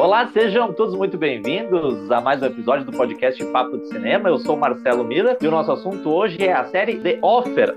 Olá, 0.00 0.26
sejam 0.28 0.72
todos 0.72 0.94
muito 0.94 1.18
bem-vindos 1.18 2.10
a 2.10 2.22
mais 2.22 2.40
um 2.40 2.46
episódio 2.46 2.86
do 2.86 2.90
podcast 2.90 3.44
Papo 3.52 3.76
de 3.76 3.86
Cinema. 3.88 4.30
Eu 4.30 4.38
sou 4.38 4.56
Marcelo 4.56 5.04
Miller 5.04 5.36
e 5.38 5.46
o 5.46 5.50
nosso 5.50 5.72
assunto 5.72 6.08
hoje 6.08 6.42
é 6.42 6.54
a 6.54 6.64
série 6.64 6.98
The 7.00 7.18
Offer. 7.20 7.76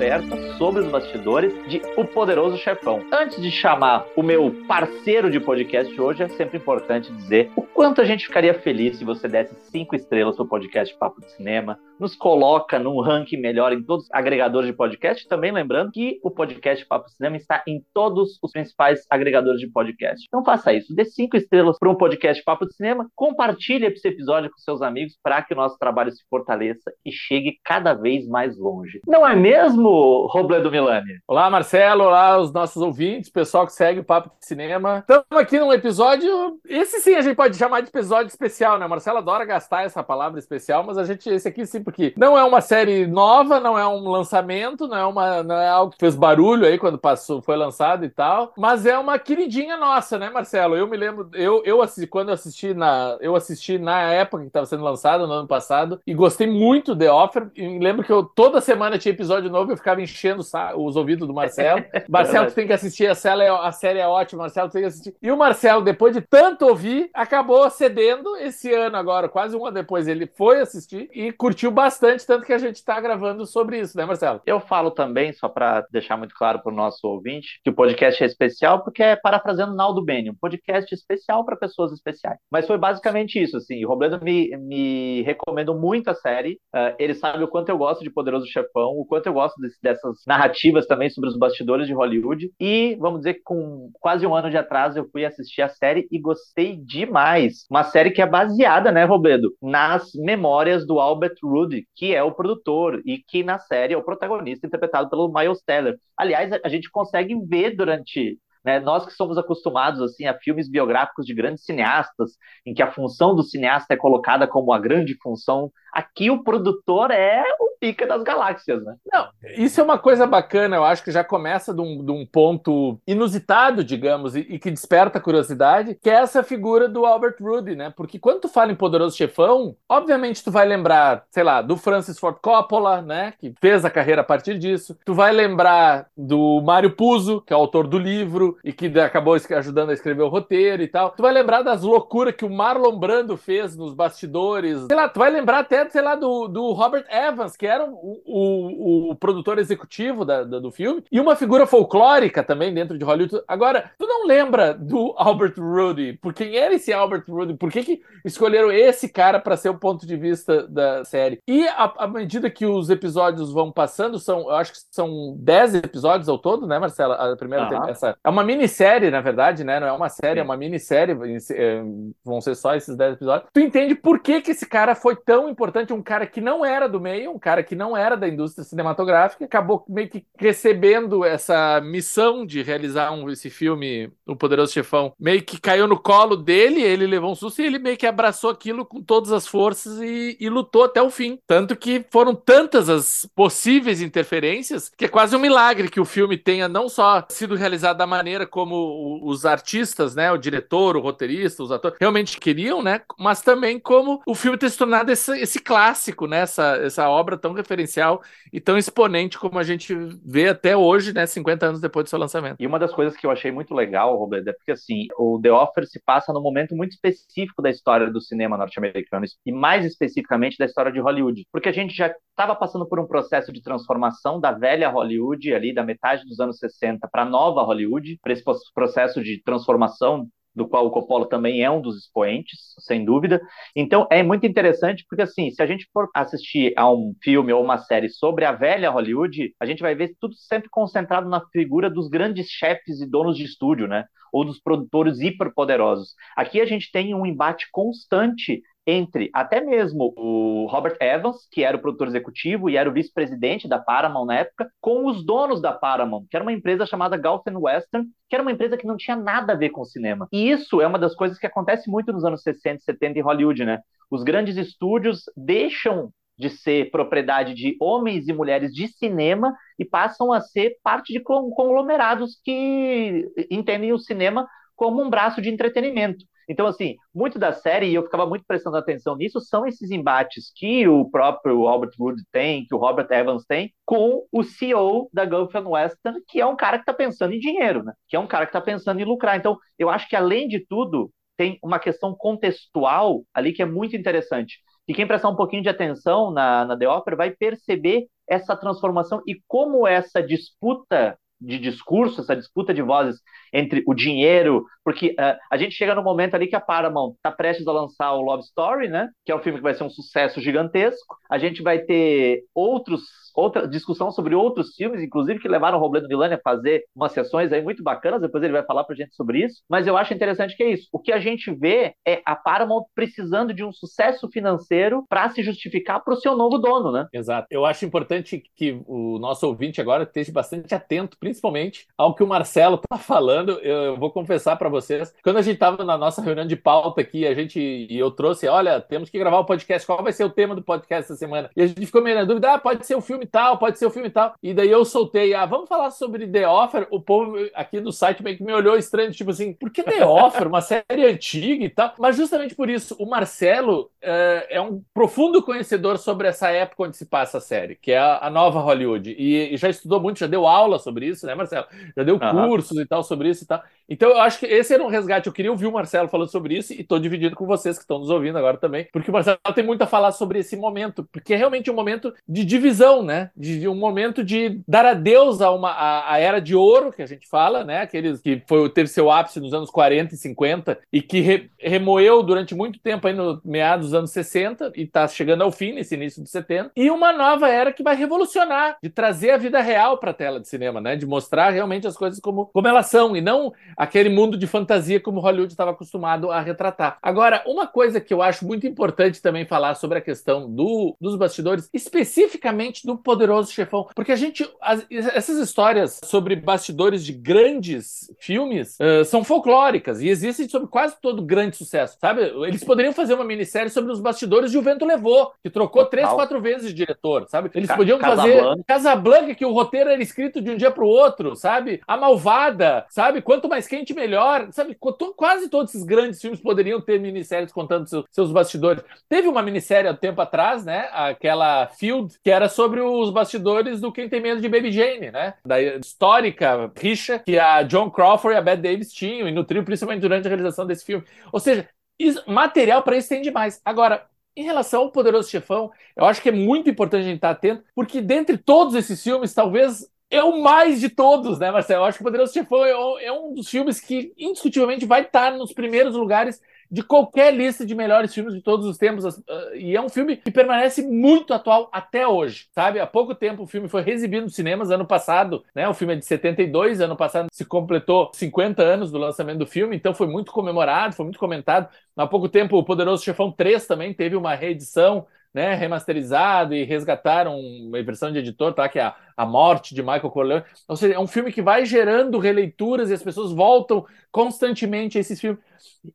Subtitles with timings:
[0.00, 3.04] oferta sobre os bastidores de O Poderoso Chefão.
[3.12, 8.02] Antes de chamar o meu parceiro de podcast hoje, é sempre importante dizer o quanto
[8.02, 12.16] a gente ficaria feliz se você desse cinco estrelas pro podcast Papo de Cinema, nos
[12.16, 15.28] coloca num ranking melhor em todos os agregadores de podcast.
[15.28, 20.24] Também lembrando que o podcast Papo Cinema está em todos os principais agregadores de podcast.
[20.26, 24.50] Então faça isso, dê cinco estrelas para um podcast Papo de Cinema, compartilhe esse episódio
[24.50, 28.56] com seus amigos para que o nosso trabalho se fortaleça e chegue cada vez mais
[28.56, 29.00] longe.
[29.06, 31.18] Não é mesmo, Robledo Milani?
[31.28, 35.00] Olá, Marcelo, olá os nossos ouvintes, pessoal que segue o Papo de Cinema.
[35.00, 38.86] Estamos aqui num episódio, esse sim a gente pode chamar de episódio especial, né?
[38.86, 42.44] Marcelo adora gastar essa palavra especial, mas a gente, esse aqui sim, porque não é
[42.44, 46.14] uma série nova, não é um lançamento, não é, uma, não é algo que fez
[46.14, 50.76] barulho aí quando passou, foi lançado e tal, mas é uma queridinha nossa, né, Marcelo?
[50.76, 54.48] Eu me lembro, eu, eu assisti, quando eu assisti na, eu assisti na época que
[54.48, 58.12] estava sendo lançado, no ano passado, e gostei muito de The Offer, e lembro que
[58.12, 60.42] eu toda semana tinha episódio novo, eu ficava enchendo
[60.76, 61.84] os ouvidos do Marcelo.
[62.08, 64.82] Marcelo, tu tem que assistir, a série, é, a série é ótima, Marcelo, tu tem
[64.82, 65.14] que assistir.
[65.20, 69.74] E o Marcelo, depois de tanto ouvir, acabou cedendo esse ano agora, quase um ano
[69.74, 73.96] depois, ele foi assistir e curtiu bastante, tanto que a gente está gravando sobre isso,
[73.96, 74.42] né, Marcelo?
[74.44, 78.22] Eu falo também, só para deixar muito claro para o nosso ouvinte, que o podcast
[78.22, 82.38] é especial porque é parafraseando Naldo Beni, um podcast especial para pessoas especiais.
[82.52, 87.14] Mas foi basicamente isso, assim, o Robledo me, me recomendou muito a série, uh, ele
[87.14, 90.86] sabe o quanto eu gosto de Poderoso Chefão, o quanto eu gosto desse, dessas narrativas
[90.86, 94.98] também sobre os bastidores de Hollywood, e vamos dizer com quase um ano de atraso
[94.98, 97.64] eu fui assistir a série e gostei demais.
[97.70, 102.32] Uma série que é baseada, né, Robledo, nas memórias do Albert Rudy, que é o
[102.32, 105.98] produtor e que na série é o protagonista interpretado pelo Miles Teller.
[106.16, 108.78] Aliás, a gente consegue ver durante né?
[108.78, 112.32] Nós que somos acostumados assim a filmes biográficos de grandes cineastas,
[112.64, 117.10] em que a função do cineasta é colocada como a grande função, aqui o produtor
[117.10, 118.94] é o pica das galáxias, né?
[119.10, 122.26] Não, isso é uma coisa bacana, eu acho que já começa de um, de um
[122.26, 127.74] ponto inusitado, digamos, e, e, que desperta curiosidade, que é essa figura do Albert Rudy,
[127.74, 127.92] né?
[127.96, 132.18] Porque quando tu fala em Poderoso Chefão, obviamente tu vai lembrar, sei lá, do Francis
[132.18, 133.32] Ford Coppola, né?
[133.38, 134.96] Que fez a carreira a partir disso.
[135.04, 139.34] Tu vai lembrar do Mário Puzo, que é o autor do livro, e que acabou
[139.34, 141.10] ajudando a escrever o roteiro e tal.
[141.10, 144.82] Tu vai lembrar das loucuras que o Marlon Brando fez nos bastidores.
[144.86, 148.22] Sei lá, tu vai lembrar até, sei lá, do, do Robert Evans, que era o,
[148.24, 153.04] o, o produtor executivo da, da, do filme, e uma figura folclórica também dentro de
[153.04, 153.42] Hollywood.
[153.46, 156.14] Agora, tu não lembra do Albert Rudy?
[156.14, 157.54] Por quem era esse Albert Rudy?
[157.54, 161.40] Por que, que escolheram esse cara para ser o ponto de vista da série?
[161.46, 166.28] E à medida que os episódios vão passando, são, eu acho que são 10 episódios
[166.28, 167.14] ao todo, né, Marcela?
[167.14, 167.88] A primeira uhum.
[167.88, 169.78] essa é uma minissérie, na verdade, né?
[169.78, 171.16] Não é uma série, é uma minissérie.
[171.52, 171.82] É,
[172.24, 173.48] vão ser só esses 10 episódios.
[173.52, 175.92] Tu entende por que, que esse cara foi tão importante?
[175.92, 179.44] Um cara que não era do meio, um cara que não era da indústria cinematográfica,
[179.44, 185.12] acabou meio que recebendo essa missão de realizar um, esse filme, O Poderoso Chefão.
[185.18, 188.50] Meio que caiu no colo dele, ele levou um susto e ele meio que abraçou
[188.50, 191.38] aquilo com todas as forças e, e lutou até o fim.
[191.46, 196.36] Tanto que foram tantas as possíveis interferências que é quase um milagre que o filme
[196.36, 201.00] tenha não só sido realizado da maneira maneira como os artistas, né, o diretor, o
[201.00, 205.36] roteirista, os atores, realmente queriam, né, mas também como o filme ter se tornado esse,
[205.38, 208.22] esse clássico, né, essa, essa obra tão referencial
[208.52, 209.94] e tão exponente como a gente
[210.24, 212.56] vê até hoje, né, 50 anos depois do seu lançamento.
[212.60, 215.52] E uma das coisas que eu achei muito legal, Roberto, é porque assim, o The
[215.52, 220.56] Offer se passa num momento muito específico da história do cinema norte-americano e mais especificamente
[220.58, 224.40] da história de Hollywood, porque a gente já estava passando por um processo de transformação
[224.40, 228.42] da velha Hollywood ali da metade dos anos 60 para nova Hollywood, para esse
[228.74, 233.40] processo de transformação do qual o Coppola também é um dos expoentes, sem dúvida.
[233.74, 237.62] Então é muito interessante porque assim, se a gente for assistir a um filme ou
[237.62, 241.88] uma série sobre a velha Hollywood, a gente vai ver tudo sempre concentrado na figura
[241.88, 244.04] dos grandes chefes e donos de estúdio, né?
[244.32, 246.14] Ou dos produtores hiperpoderosos.
[246.36, 251.76] Aqui a gente tem um embate constante entre até mesmo o Robert Evans, que era
[251.76, 255.72] o produtor executivo e era o vice-presidente da Paramount na época, com os donos da
[255.72, 259.16] Paramount, que era uma empresa chamada Gulf Western, que era uma empresa que não tinha
[259.16, 260.28] nada a ver com cinema.
[260.32, 263.22] E isso é uma das coisas que acontece muito nos anos 60 e 70 em
[263.22, 263.80] Hollywood, né?
[264.10, 270.32] Os grandes estúdios deixam de ser propriedade de homens e mulheres de cinema e passam
[270.32, 276.24] a ser parte de conglomerados que entendem o cinema como um braço de entretenimento.
[276.50, 280.50] Então, assim, muito da série, e eu ficava muito prestando atenção nisso, são esses embates
[280.56, 285.24] que o próprio Albert Wood tem, que o Robert Evans tem, com o CEO da
[285.24, 287.92] Gulf Western, que é um cara que está pensando em dinheiro, né?
[288.08, 289.36] Que é um cara que está pensando em lucrar.
[289.36, 293.94] Então, eu acho que, além de tudo, tem uma questão contextual ali que é muito
[293.94, 294.58] interessante.
[294.88, 299.22] E quem prestar um pouquinho de atenção na, na The Opera vai perceber essa transformação
[299.24, 303.20] e como essa disputa de discurso, essa disputa de vozes
[303.52, 307.32] entre o dinheiro, porque uh, a gente chega no momento ali que a Paramount está
[307.32, 309.08] prestes a lançar o Love Story, né?
[309.24, 311.16] Que é um filme que vai ser um sucesso gigantesco.
[311.30, 313.02] A gente vai ter outros
[313.34, 317.52] outra discussão sobre outros filmes, inclusive que levaram o Robledo Milani a fazer umas sessões
[317.52, 320.56] aí muito bacanas, depois ele vai falar pra gente sobre isso, mas eu acho interessante
[320.56, 320.88] que é isso.
[320.92, 325.42] O que a gente vê é a Paramount precisando de um sucesso financeiro para se
[325.42, 327.06] justificar para o seu novo dono, né?
[327.12, 327.46] Exato.
[327.50, 332.26] Eu acho importante que o nosso ouvinte agora esteja bastante atento, principalmente ao que o
[332.26, 333.52] Marcelo tá falando.
[333.60, 337.26] Eu vou confessar para vocês, quando a gente tava na nossa reunião de pauta aqui,
[337.26, 340.24] a gente e eu trouxe, olha, temos que gravar o um podcast, qual vai ser
[340.24, 341.50] o tema do podcast essa semana?
[341.56, 343.86] E a gente ficou meio na dúvida, ah, pode ser o filme tal, pode ser
[343.86, 344.34] o filme tal.
[344.42, 346.86] E daí eu soltei, ah, vamos falar sobre The Offer.
[346.90, 350.04] O povo aqui do site meio que me olhou estranho, tipo assim, por que The
[350.04, 350.46] Offer?
[350.46, 351.94] Uma série antiga e tal.
[351.98, 356.96] Mas justamente por isso, o Marcelo é, é um profundo conhecedor sobre essa época onde
[356.96, 359.14] se passa a série, que é a, a nova Hollywood.
[359.18, 361.66] E, e, já estudou muito, já deu aula sobre isso, né, Marcelo?
[361.96, 362.48] Já deu uhum.
[362.48, 363.62] cursos e tal sobre isso e tal.
[363.88, 365.26] Então eu acho que esse era um resgate.
[365.26, 367.98] Eu queria ouvir o Marcelo falando sobre isso e estou dividindo com vocês que estão
[367.98, 371.34] nos ouvindo agora também, porque o Marcelo tem muito a falar sobre esse momento, porque
[371.34, 373.09] é realmente um momento de divisão, né?
[373.36, 377.02] De, de um momento de dar adeus a uma a, a, era de ouro que
[377.02, 377.82] a gente fala, né?
[377.82, 382.22] Aqueles que foi teve seu ápice nos anos 40 e 50 e que re, remoeu
[382.22, 385.94] durante muito tempo aí no meados dos anos 60 e está chegando ao fim nesse
[385.94, 389.98] início dos 70 e uma nova era que vai revolucionar, de trazer a vida real
[389.98, 390.96] para a tela de cinema, né?
[390.96, 395.00] De mostrar realmente as coisas como como elas são e não aquele mundo de fantasia
[395.00, 396.98] como Hollywood estava acostumado a retratar.
[397.02, 401.16] Agora, uma coisa que eu acho muito importante também falar sobre a questão do, dos
[401.16, 408.12] bastidores, especificamente do Poderoso Chefão, porque a gente, as, essas histórias sobre bastidores de grandes
[408.18, 412.22] filmes uh, são folclóricas e existem sobre quase todo grande sucesso, sabe?
[412.46, 415.90] Eles poderiam fazer uma minissérie sobre os bastidores de O Vento Levou, que trocou Total.
[415.90, 417.50] três, quatro vezes de diretor, sabe?
[417.54, 420.88] Eles Ca podiam fazer Casablanca, que o roteiro era escrito de um dia para o
[420.88, 421.80] outro, sabe?
[421.86, 423.22] A Malvada, sabe?
[423.22, 424.48] Quanto mais quente, melhor.
[424.52, 424.76] Sabe,
[425.16, 428.82] quase todos esses grandes filmes poderiam ter minisséries contando seus, seus bastidores.
[429.08, 430.88] Teve uma minissérie há tempo atrás, né?
[430.92, 435.34] Aquela Field, que era sobre os bastidores do Quem Tem Medo de Baby Jane, né?
[435.44, 440.00] Da histórica rixa que a John Crawford e a Bette Davis tinham e nutriu principalmente
[440.00, 441.04] durante a realização desse filme.
[441.32, 443.60] Ou seja, isso, material para isso tem demais.
[443.64, 444.06] Agora,
[444.36, 447.64] em relação ao Poderoso Chefão, eu acho que é muito importante a gente estar atento,
[447.74, 451.82] porque dentre todos esses filmes, talvez é o mais de todos, né, Marcelo?
[451.82, 455.32] Eu acho que o Poderoso Chefão é, é um dos filmes que indiscutivelmente vai estar
[455.32, 456.40] nos primeiros lugares
[456.70, 459.04] de qualquer lista de melhores filmes de todos os tempos.
[459.04, 459.22] Uh,
[459.54, 462.78] e é um filme que permanece muito atual até hoje, sabe?
[462.78, 465.68] Há pouco tempo o filme foi exibido nos cinemas, ano passado, né?
[465.68, 469.76] O filme é de 72, ano passado se completou 50 anos do lançamento do filme,
[469.76, 471.68] então foi muito comemorado, foi muito comentado.
[471.96, 477.38] Há pouco tempo o Poderoso Chefão 3 também teve uma reedição né, remasterizado e resgataram
[477.38, 478.68] uma versão de editor, tá?
[478.68, 480.44] Que é a, a morte de Michael Corleone.
[480.66, 485.00] Ou seja, é um filme que vai gerando releituras e as pessoas voltam constantemente a
[485.00, 485.40] esses filmes.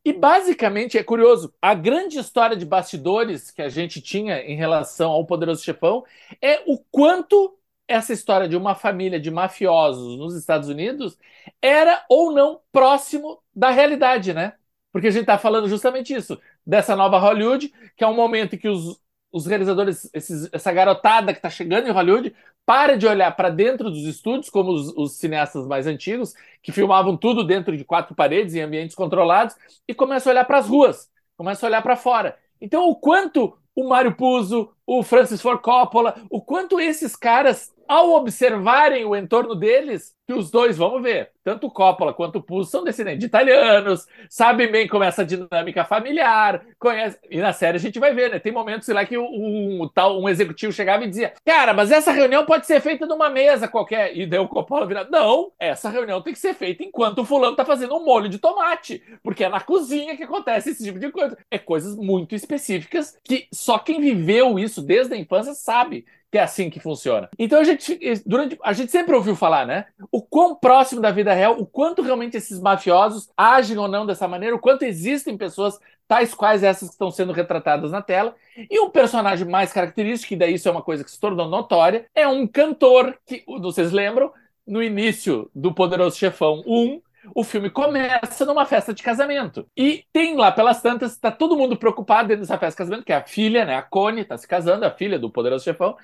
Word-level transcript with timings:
E 0.04 0.14
basicamente 0.14 0.98
é 0.98 1.04
curioso, 1.04 1.54
a 1.62 1.74
grande 1.74 2.18
história 2.18 2.56
de 2.56 2.66
bastidores 2.66 3.52
que 3.52 3.62
a 3.62 3.70
gente 3.70 4.02
tinha 4.02 4.40
em 4.40 4.56
relação 4.56 5.12
ao 5.12 5.26
Poderoso 5.26 5.64
Chefão 5.64 6.04
é 6.42 6.64
o 6.66 6.78
quanto 6.92 7.58
essa 7.88 8.14
história 8.14 8.48
de 8.48 8.58
uma 8.58 8.74
família 8.74 9.20
de 9.20 9.30
mafiosos 9.30 10.18
nos 10.18 10.36
Estados 10.36 10.70
Unidos 10.70 11.18
era 11.62 12.04
ou 12.10 12.32
não 12.32 12.62
próximo 12.72 13.42
da 13.56 13.70
realidade, 13.70 14.34
né? 14.34 14.54
Porque 14.92 15.08
a 15.08 15.12
gente 15.12 15.22
está 15.22 15.38
falando 15.38 15.68
justamente 15.68 16.14
isso, 16.14 16.40
dessa 16.66 16.96
nova 16.96 17.20
Hollywood, 17.20 17.72
que 17.96 18.04
é 18.04 18.08
um 18.08 18.16
momento 18.16 18.56
em 18.56 18.58
que 18.58 18.70
os, 18.70 19.00
os 19.36 19.46
realizadores, 19.46 20.10
esses, 20.14 20.48
essa 20.54 20.72
garotada 20.72 21.34
que 21.34 21.40
está 21.40 21.50
chegando 21.50 21.90
em 21.90 21.92
Hollywood, 21.92 22.34
para 22.66 22.98
de 22.98 23.06
olhar 23.06 23.36
para 23.36 23.50
dentro 23.50 23.92
dos 23.92 24.06
estúdios, 24.06 24.50
como 24.50 24.72
os, 24.72 24.94
os, 24.96 25.18
cineastas 25.18 25.68
mais 25.68 25.86
antigos, 25.88 26.34
que 26.64 26.72
filmavam 26.72 27.18
tudo 27.18 27.44
dentro 27.44 27.76
de 27.76 27.84
quatro 27.84 28.16
paredes, 28.16 28.56
em 28.56 28.62
ambientes 28.62 28.96
controlados, 28.96 29.54
e 29.86 29.94
começa 29.94 30.30
a 30.30 30.32
olhar 30.32 30.46
para 30.46 30.60
as 30.60 30.70
ruas, 30.70 31.10
começa 31.36 31.66
a 31.66 31.68
olhar 31.68 31.82
para 31.82 31.98
fora. 31.98 32.38
Então, 32.62 32.88
o 32.88 32.96
quanto 32.96 33.58
o 33.76 33.90
Mário 33.90 34.16
Puzo, 34.16 34.72
o 34.88 35.04
Francis 35.04 35.42
Ford 35.42 35.60
Coppola, 35.60 36.16
o 36.30 36.40
quanto 36.40 36.80
esses 36.80 37.14
caras, 37.14 37.74
ao 37.88 38.12
observarem 38.14 39.06
o 39.06 39.16
entorno 39.16 39.56
deles, 39.56 40.16
que 40.28 40.34
os 40.34 40.50
dois, 40.50 40.76
vamos 40.76 41.04
ver, 41.04 41.30
tanto 41.44 41.70
Coppola 41.70 42.14
quanto 42.14 42.38
o 42.38 42.42
Puzo 42.42 42.70
são 42.70 42.84
descendentes 42.84 43.20
de 43.20 43.26
italianos, 43.28 44.08
sabem 44.28 44.72
bem 44.72 44.88
como 44.88 45.04
é 45.04 45.08
essa 45.08 45.24
dinâmica 45.24 45.86
familiar, 45.86 46.66
conhece... 46.80 47.20
e 47.30 47.38
na 47.40 47.54
série 47.54 47.78
a 47.78 47.80
gente 47.80 48.00
vai 48.00 48.14
ver, 48.14 48.32
né? 48.32 48.40
Tem 48.40 48.52
momentos 48.52 48.88
lá 48.88 49.06
que 49.06 49.18
um, 49.18 49.84
um, 49.84 49.88
tal, 49.88 50.20
um 50.20 50.28
executivo 50.28 50.74
chegava 50.74 51.04
e 51.04 51.10
dizia, 51.10 51.34
cara, 51.46 51.74
mas 51.74 51.92
essa 51.92 52.12
reunião 52.12 52.44
pode 52.46 52.66
ser 52.66 52.82
feita 52.82 53.06
numa 53.06 53.30
mesa 53.30 53.68
qualquer, 53.68 54.18
e 54.18 54.26
daí 54.26 54.40
o 54.40 54.48
Coppola 54.48 54.88
vira, 54.88 55.08
não, 55.12 55.52
essa 55.60 55.90
reunião 55.90 56.22
tem 56.22 56.34
que 56.34 56.40
ser 56.40 56.56
feita 56.56 56.84
enquanto 56.84 57.20
o 57.20 57.26
fulano 57.26 57.56
tá 57.56 57.64
fazendo 57.64 57.96
um 57.96 58.04
molho 58.04 58.28
de 58.28 58.40
tomate, 58.40 59.04
porque 59.22 59.44
é 59.44 59.50
na 59.50 59.62
cozinha 59.62 60.18
que 60.18 60.24
acontece 60.24 60.72
esse 60.72 60.84
tipo 60.84 60.98
de 60.98 61.12
coisa. 61.12 61.38
É 61.52 61.60
coisas 61.60 61.96
muito 61.96 62.34
específicas 62.34 63.18
que 63.24 63.48
só 63.52 63.78
quem 63.78 64.00
viveu 64.02 64.58
isso 64.58 64.82
desde 64.82 65.14
a 65.14 65.18
infância 65.18 65.54
sabe 65.54 66.06
que 66.36 66.40
é 66.40 66.44
assim 66.44 66.70
que 66.70 66.82
funciona. 66.82 67.30
Então 67.40 67.62
a 67.62 67.64
gente, 67.64 67.98
durante, 68.26 68.60
a 68.62 68.74
gente 68.74 68.92
sempre 68.92 69.16
ouviu 69.16 69.38
falar, 69.38 69.66
né? 69.66 69.86
O 70.12 70.22
quão 70.22 70.54
próximo 70.54 71.00
da 71.00 71.10
vida 71.10 71.34
real, 71.34 71.58
o 71.58 71.66
quanto 71.66 72.02
realmente 72.02 72.36
esses 72.36 72.60
mafiosos 72.60 73.30
agem 73.38 73.78
ou 73.78 73.88
não 73.88 74.06
dessa 74.06 74.28
maneira, 74.28 74.54
o 74.54 74.60
quanto 74.60 74.84
existem 74.84 75.38
pessoas 75.38 75.80
tais 76.10 76.34
quais 76.34 76.62
essas 76.62 76.90
que 76.90 76.94
estão 76.94 77.10
sendo 77.10 77.32
retratadas 77.32 77.90
na 77.90 78.02
tela. 78.02 78.36
E 78.70 78.78
um 78.82 78.90
personagem 78.90 79.48
mais 79.48 79.72
característico, 79.72 80.34
e 80.34 80.38
daí 80.38 80.56
isso 80.56 80.68
é 80.68 80.72
uma 80.72 80.82
coisa 80.82 81.06
que 81.06 81.12
se 81.12 81.18
tornou 81.18 81.48
notória, 81.48 82.06
é 82.14 82.28
um 82.28 82.46
cantor 82.46 83.18
que, 83.26 83.42
vocês 83.62 83.94
lembram, 83.94 84.30
no 84.68 84.84
início 84.84 85.50
do 85.56 85.74
Poderoso 85.74 86.18
Chefão 86.18 86.62
1, 86.68 87.02
O 87.34 87.44
filme 87.44 87.70
começa 87.70 88.46
numa 88.46 88.66
festa 88.66 88.94
de 88.94 89.02
casamento. 89.02 89.68
E 89.76 90.06
tem 90.14 90.36
lá, 90.36 90.52
pelas 90.52 90.82
tantas, 90.82 91.14
está 91.14 91.32
todo 91.32 91.58
mundo 91.58 91.78
preocupado 91.78 92.28
dentro 92.28 92.42
dessa 92.42 92.58
festa 92.58 92.84
de 92.84 92.90
casamento, 92.90 93.06
que 93.06 93.14
é 93.14 93.16
a 93.18 93.26
filha, 93.26 93.66
né? 93.66 93.76
A 93.76 93.82
Connie 93.82 94.22
está 94.22 94.38
se 94.38 94.48
casando, 94.48 94.86
a 94.86 94.92
filha 94.92 95.18
do 95.18 95.30
poderoso 95.30 95.64
chefão. 95.64 95.96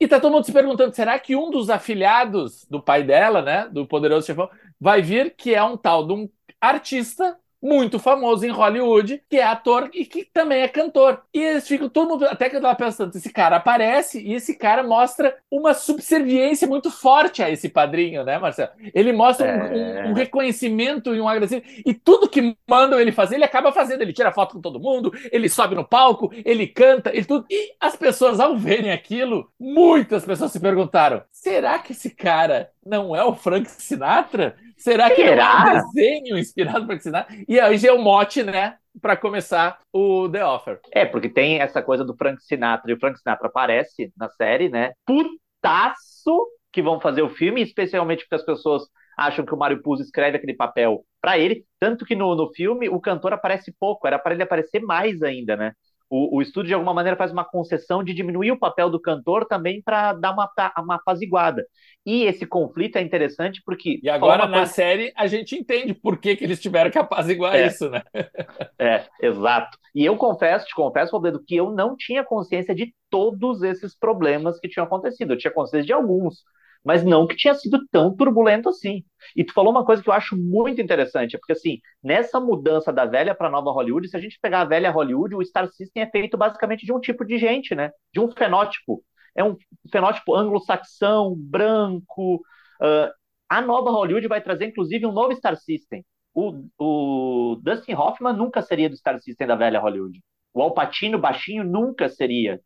E 0.00 0.06
tá 0.06 0.20
todo 0.20 0.32
mundo 0.32 0.44
se 0.44 0.52
perguntando: 0.52 0.94
será 0.94 1.18
que 1.18 1.36
um 1.36 1.50
dos 1.50 1.70
afilhados 1.70 2.66
do 2.68 2.82
pai 2.82 3.02
dela, 3.02 3.42
né? 3.42 3.68
Do 3.70 3.86
poderoso 3.86 4.26
chefão, 4.26 4.50
vai 4.80 5.02
vir, 5.02 5.34
que 5.36 5.54
é 5.54 5.62
um 5.62 5.76
tal 5.76 6.06
de 6.06 6.12
um 6.12 6.28
artista 6.60 7.36
muito 7.62 7.98
famoso 7.98 8.46
em 8.46 8.50
Hollywood, 8.50 9.22
que 9.28 9.36
é 9.36 9.44
ator 9.44 9.90
e 9.92 10.04
que 10.04 10.24
também 10.24 10.62
é 10.62 10.68
cantor. 10.68 11.22
E 11.32 11.40
eles 11.40 11.66
ficam, 11.66 11.88
todo 11.88 12.08
mundo, 12.08 12.26
até 12.26 12.48
que 12.48 12.56
eu 12.56 12.60
tava 12.60 12.74
pensando, 12.74 13.14
esse 13.16 13.32
cara 13.32 13.56
aparece 13.56 14.20
e 14.20 14.34
esse 14.34 14.56
cara 14.56 14.82
mostra 14.82 15.36
uma 15.50 15.74
subserviência 15.74 16.66
muito 16.66 16.90
forte 16.90 17.42
a 17.42 17.50
esse 17.50 17.68
padrinho, 17.68 18.24
né, 18.24 18.38
Marcelo? 18.38 18.70
Ele 18.94 19.12
mostra 19.12 19.46
é... 19.46 19.56
um, 19.56 20.08
um, 20.08 20.10
um, 20.10 20.12
reconhecimento 20.12 21.14
e 21.14 21.20
um 21.20 21.28
agradecimento. 21.28 21.66
E 21.84 21.94
tudo 21.94 22.28
que 22.28 22.56
mandam 22.68 23.00
ele 23.00 23.12
fazer, 23.12 23.36
ele 23.36 23.44
acaba 23.44 23.72
fazendo. 23.72 24.02
Ele 24.02 24.12
tira 24.12 24.32
foto 24.32 24.54
com 24.54 24.60
todo 24.60 24.80
mundo, 24.80 25.12
ele 25.32 25.48
sobe 25.48 25.74
no 25.74 25.84
palco, 25.84 26.30
ele 26.44 26.66
canta, 26.66 27.10
ele 27.10 27.24
tudo. 27.24 27.46
E 27.50 27.72
as 27.80 27.96
pessoas, 27.96 28.40
ao 28.40 28.56
verem 28.56 28.92
aquilo, 28.92 29.50
muitas 29.58 30.24
pessoas 30.24 30.52
se 30.52 30.60
perguntaram: 30.60 31.22
será 31.30 31.78
que 31.78 31.92
esse 31.92 32.10
cara 32.10 32.70
não 32.86 33.14
é 33.14 33.24
o 33.24 33.34
Frank 33.34 33.68
Sinatra? 33.68 34.56
Será 34.76 35.10
que 35.10 35.16
Será? 35.16 35.64
é 35.66 35.72
um 35.72 35.92
desenho 35.92 36.38
inspirado 36.38 36.80
por 36.80 36.86
Frank 36.86 37.02
Sinatra? 37.02 37.36
E 37.48 37.58
aí 37.58 37.76
já 37.76 37.88
é 37.88 37.92
o 37.92 38.00
mote, 38.00 38.42
né? 38.42 38.76
Para 39.00 39.16
começar 39.16 39.78
o 39.92 40.28
The 40.28 40.44
Offer. 40.44 40.80
É, 40.92 41.04
porque 41.04 41.28
tem 41.28 41.60
essa 41.60 41.82
coisa 41.82 42.04
do 42.04 42.16
Frank 42.16 42.42
Sinatra, 42.42 42.90
e 42.90 42.94
o 42.94 42.98
Frank 42.98 43.18
Sinatra 43.18 43.48
aparece 43.48 44.12
na 44.16 44.28
série, 44.30 44.68
né? 44.68 44.92
Putaço 45.04 46.46
que 46.72 46.82
vão 46.82 47.00
fazer 47.00 47.22
o 47.22 47.30
filme, 47.30 47.62
especialmente 47.62 48.20
porque 48.20 48.34
as 48.36 48.44
pessoas 48.44 48.84
acham 49.16 49.46
que 49.46 49.54
o 49.54 49.56
Mário 49.56 49.82
Puzo 49.82 50.02
escreve 50.02 50.36
aquele 50.36 50.54
papel 50.54 51.04
para 51.22 51.38
ele, 51.38 51.64
tanto 51.80 52.04
que 52.04 52.14
no, 52.14 52.34
no 52.34 52.52
filme 52.52 52.88
o 52.88 53.00
cantor 53.00 53.32
aparece 53.32 53.74
pouco, 53.80 54.06
era 54.06 54.18
para 54.18 54.34
ele 54.34 54.42
aparecer 54.42 54.80
mais 54.80 55.22
ainda, 55.22 55.56
né? 55.56 55.72
O, 56.08 56.36
o 56.38 56.42
estúdio, 56.42 56.68
de 56.68 56.74
alguma 56.74 56.94
maneira, 56.94 57.16
faz 57.16 57.32
uma 57.32 57.44
concessão 57.44 58.02
de 58.02 58.14
diminuir 58.14 58.52
o 58.52 58.58
papel 58.58 58.88
do 58.88 59.00
cantor 59.00 59.44
também 59.46 59.82
para 59.82 60.12
dar 60.12 60.32
uma, 60.32 60.50
uma 60.78 60.94
apaziguada. 60.96 61.66
E 62.04 62.24
esse 62.24 62.46
conflito 62.46 62.96
é 62.96 63.02
interessante 63.02 63.60
porque. 63.64 63.98
E 64.02 64.08
agora, 64.08 64.46
na 64.46 64.58
coisa... 64.58 64.72
série, 64.72 65.12
a 65.16 65.26
gente 65.26 65.56
entende 65.56 65.92
por 65.92 66.18
que, 66.18 66.36
que 66.36 66.44
eles 66.44 66.60
tiveram 66.60 66.90
que 66.90 66.98
apaziguar 66.98 67.56
é. 67.56 67.66
isso, 67.66 67.90
né? 67.90 68.02
é, 68.78 69.04
exato. 69.20 69.76
E 69.94 70.04
eu 70.04 70.16
confesso, 70.16 70.66
te 70.66 70.74
confesso, 70.74 71.12
Roberto, 71.12 71.42
que 71.44 71.56
eu 71.56 71.70
não 71.70 71.96
tinha 71.96 72.22
consciência 72.22 72.74
de 72.74 72.94
todos 73.10 73.62
esses 73.62 73.98
problemas 73.98 74.60
que 74.60 74.68
tinham 74.68 74.86
acontecido. 74.86 75.32
Eu 75.32 75.38
tinha 75.38 75.52
consciência 75.52 75.86
de 75.86 75.92
alguns 75.92 76.44
mas 76.86 77.04
não 77.04 77.26
que 77.26 77.34
tinha 77.34 77.52
sido 77.52 77.84
tão 77.90 78.14
turbulento 78.14 78.68
assim. 78.68 79.02
E 79.34 79.42
tu 79.42 79.52
falou 79.52 79.72
uma 79.72 79.84
coisa 79.84 80.00
que 80.00 80.08
eu 80.08 80.12
acho 80.12 80.36
muito 80.36 80.80
interessante, 80.80 81.36
porque 81.36 81.52
assim, 81.52 81.80
nessa 82.00 82.38
mudança 82.38 82.92
da 82.92 83.04
velha 83.04 83.34
para 83.34 83.50
nova 83.50 83.72
Hollywood, 83.72 84.08
se 84.08 84.16
a 84.16 84.20
gente 84.20 84.38
pegar 84.40 84.60
a 84.60 84.64
velha 84.64 84.88
Hollywood, 84.92 85.34
o 85.34 85.44
Star 85.44 85.68
System 85.72 86.04
é 86.04 86.06
feito 86.08 86.38
basicamente 86.38 86.86
de 86.86 86.92
um 86.92 87.00
tipo 87.00 87.24
de 87.24 87.38
gente, 87.38 87.74
né? 87.74 87.90
De 88.14 88.20
um 88.20 88.30
fenótipo. 88.30 89.02
É 89.34 89.42
um 89.42 89.56
fenótipo 89.90 90.32
anglo-saxão, 90.36 91.34
branco. 91.36 92.36
Uh, 92.80 93.10
a 93.48 93.60
nova 93.60 93.90
Hollywood 93.90 94.28
vai 94.28 94.40
trazer, 94.40 94.66
inclusive, 94.66 95.06
um 95.06 95.12
novo 95.12 95.34
Star 95.34 95.56
System. 95.56 96.04
O, 96.32 96.68
o 96.78 97.60
Dustin 97.64 97.94
Hoffman 97.94 98.32
nunca 98.32 98.62
seria 98.62 98.88
do 98.88 98.96
Star 98.96 99.18
System 99.18 99.48
da 99.48 99.56
velha 99.56 99.80
Hollywood. 99.80 100.22
O 100.54 100.62
Al 100.62 100.72
Pacino 100.72 101.18
baixinho 101.18 101.64
nunca 101.64 102.08
seria. 102.08 102.60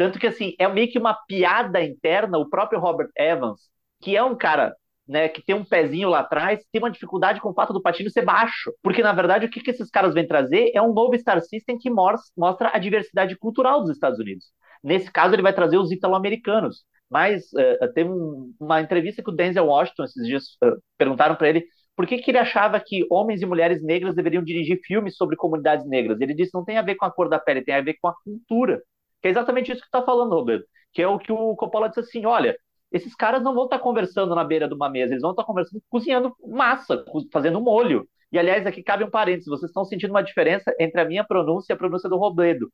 Tanto 0.00 0.18
que, 0.18 0.26
assim, 0.26 0.54
é 0.58 0.66
meio 0.66 0.90
que 0.90 0.98
uma 0.98 1.12
piada 1.28 1.84
interna, 1.84 2.38
o 2.38 2.48
próprio 2.48 2.80
Robert 2.80 3.10
Evans, 3.14 3.60
que 4.00 4.16
é 4.16 4.24
um 4.24 4.34
cara 4.34 4.74
né, 5.06 5.28
que 5.28 5.42
tem 5.44 5.54
um 5.54 5.62
pezinho 5.62 6.08
lá 6.08 6.20
atrás, 6.20 6.64
tem 6.72 6.80
uma 6.80 6.90
dificuldade 6.90 7.38
com 7.38 7.50
o 7.50 7.52
fato 7.52 7.74
do 7.74 7.82
patinho 7.82 8.08
ser 8.08 8.24
baixo. 8.24 8.72
Porque, 8.82 9.02
na 9.02 9.12
verdade, 9.12 9.44
o 9.44 9.50
que, 9.50 9.60
que 9.60 9.70
esses 9.70 9.90
caras 9.90 10.14
vêm 10.14 10.26
trazer 10.26 10.70
é 10.74 10.80
um 10.80 10.94
novo 10.94 11.18
Star 11.18 11.38
System 11.42 11.76
que 11.76 11.90
mostra 11.90 12.70
a 12.72 12.78
diversidade 12.78 13.36
cultural 13.36 13.82
dos 13.82 13.90
Estados 13.90 14.18
Unidos. 14.18 14.46
Nesse 14.82 15.12
caso, 15.12 15.34
ele 15.34 15.42
vai 15.42 15.52
trazer 15.52 15.76
os 15.76 15.92
italo-americanos. 15.92 16.82
Mas 17.10 17.52
uh, 17.52 17.92
teve 17.92 18.08
um, 18.08 18.54
uma 18.58 18.80
entrevista 18.80 19.22
com 19.22 19.32
o 19.32 19.36
Denzel 19.36 19.66
Washington 19.66 20.04
esses 20.04 20.26
dias, 20.26 20.44
uh, 20.64 20.80
perguntaram 20.96 21.36
para 21.36 21.50
ele 21.50 21.66
por 21.94 22.06
que, 22.06 22.16
que 22.16 22.30
ele 22.30 22.38
achava 22.38 22.80
que 22.80 23.04
homens 23.10 23.42
e 23.42 23.46
mulheres 23.46 23.82
negras 23.82 24.14
deveriam 24.14 24.42
dirigir 24.42 24.80
filmes 24.82 25.14
sobre 25.14 25.36
comunidades 25.36 25.86
negras. 25.86 26.18
Ele 26.22 26.32
disse 26.32 26.54
não 26.54 26.64
tem 26.64 26.78
a 26.78 26.82
ver 26.82 26.94
com 26.94 27.04
a 27.04 27.10
cor 27.10 27.28
da 27.28 27.38
pele, 27.38 27.62
tem 27.62 27.74
a 27.74 27.82
ver 27.82 27.98
com 28.00 28.08
a 28.08 28.14
cultura. 28.24 28.80
Que 29.20 29.28
é 29.28 29.30
exatamente 29.30 29.72
isso 29.72 29.80
que 29.80 29.86
está 29.86 30.02
falando, 30.02 30.34
Roberto. 30.34 30.66
Que 30.92 31.02
é 31.02 31.08
o 31.08 31.18
que 31.18 31.32
o 31.32 31.54
Coppola 31.56 31.88
disse 31.88 32.00
assim: 32.00 32.26
olha, 32.26 32.56
esses 32.92 33.14
caras 33.14 33.42
não 33.42 33.54
vão 33.54 33.64
estar 33.64 33.78
tá 33.78 33.82
conversando 33.82 34.34
na 34.34 34.44
beira 34.44 34.68
de 34.68 34.74
uma 34.74 34.88
mesa, 34.88 35.12
eles 35.12 35.22
vão 35.22 35.30
estar 35.32 35.42
tá 35.42 35.46
conversando 35.46 35.82
cozinhando 35.88 36.34
massa, 36.46 37.04
fazendo 37.32 37.60
molho. 37.60 38.08
E 38.32 38.38
aliás, 38.38 38.66
aqui 38.66 38.82
cabe 38.82 39.04
um 39.04 39.10
parênteses: 39.10 39.48
vocês 39.48 39.70
estão 39.70 39.84
sentindo 39.84 40.10
uma 40.10 40.22
diferença 40.22 40.74
entre 40.78 41.00
a 41.00 41.04
minha 41.04 41.24
pronúncia 41.24 41.72
e 41.72 41.74
a 41.74 41.78
pronúncia 41.78 42.08
do 42.08 42.16
Robledo. 42.16 42.70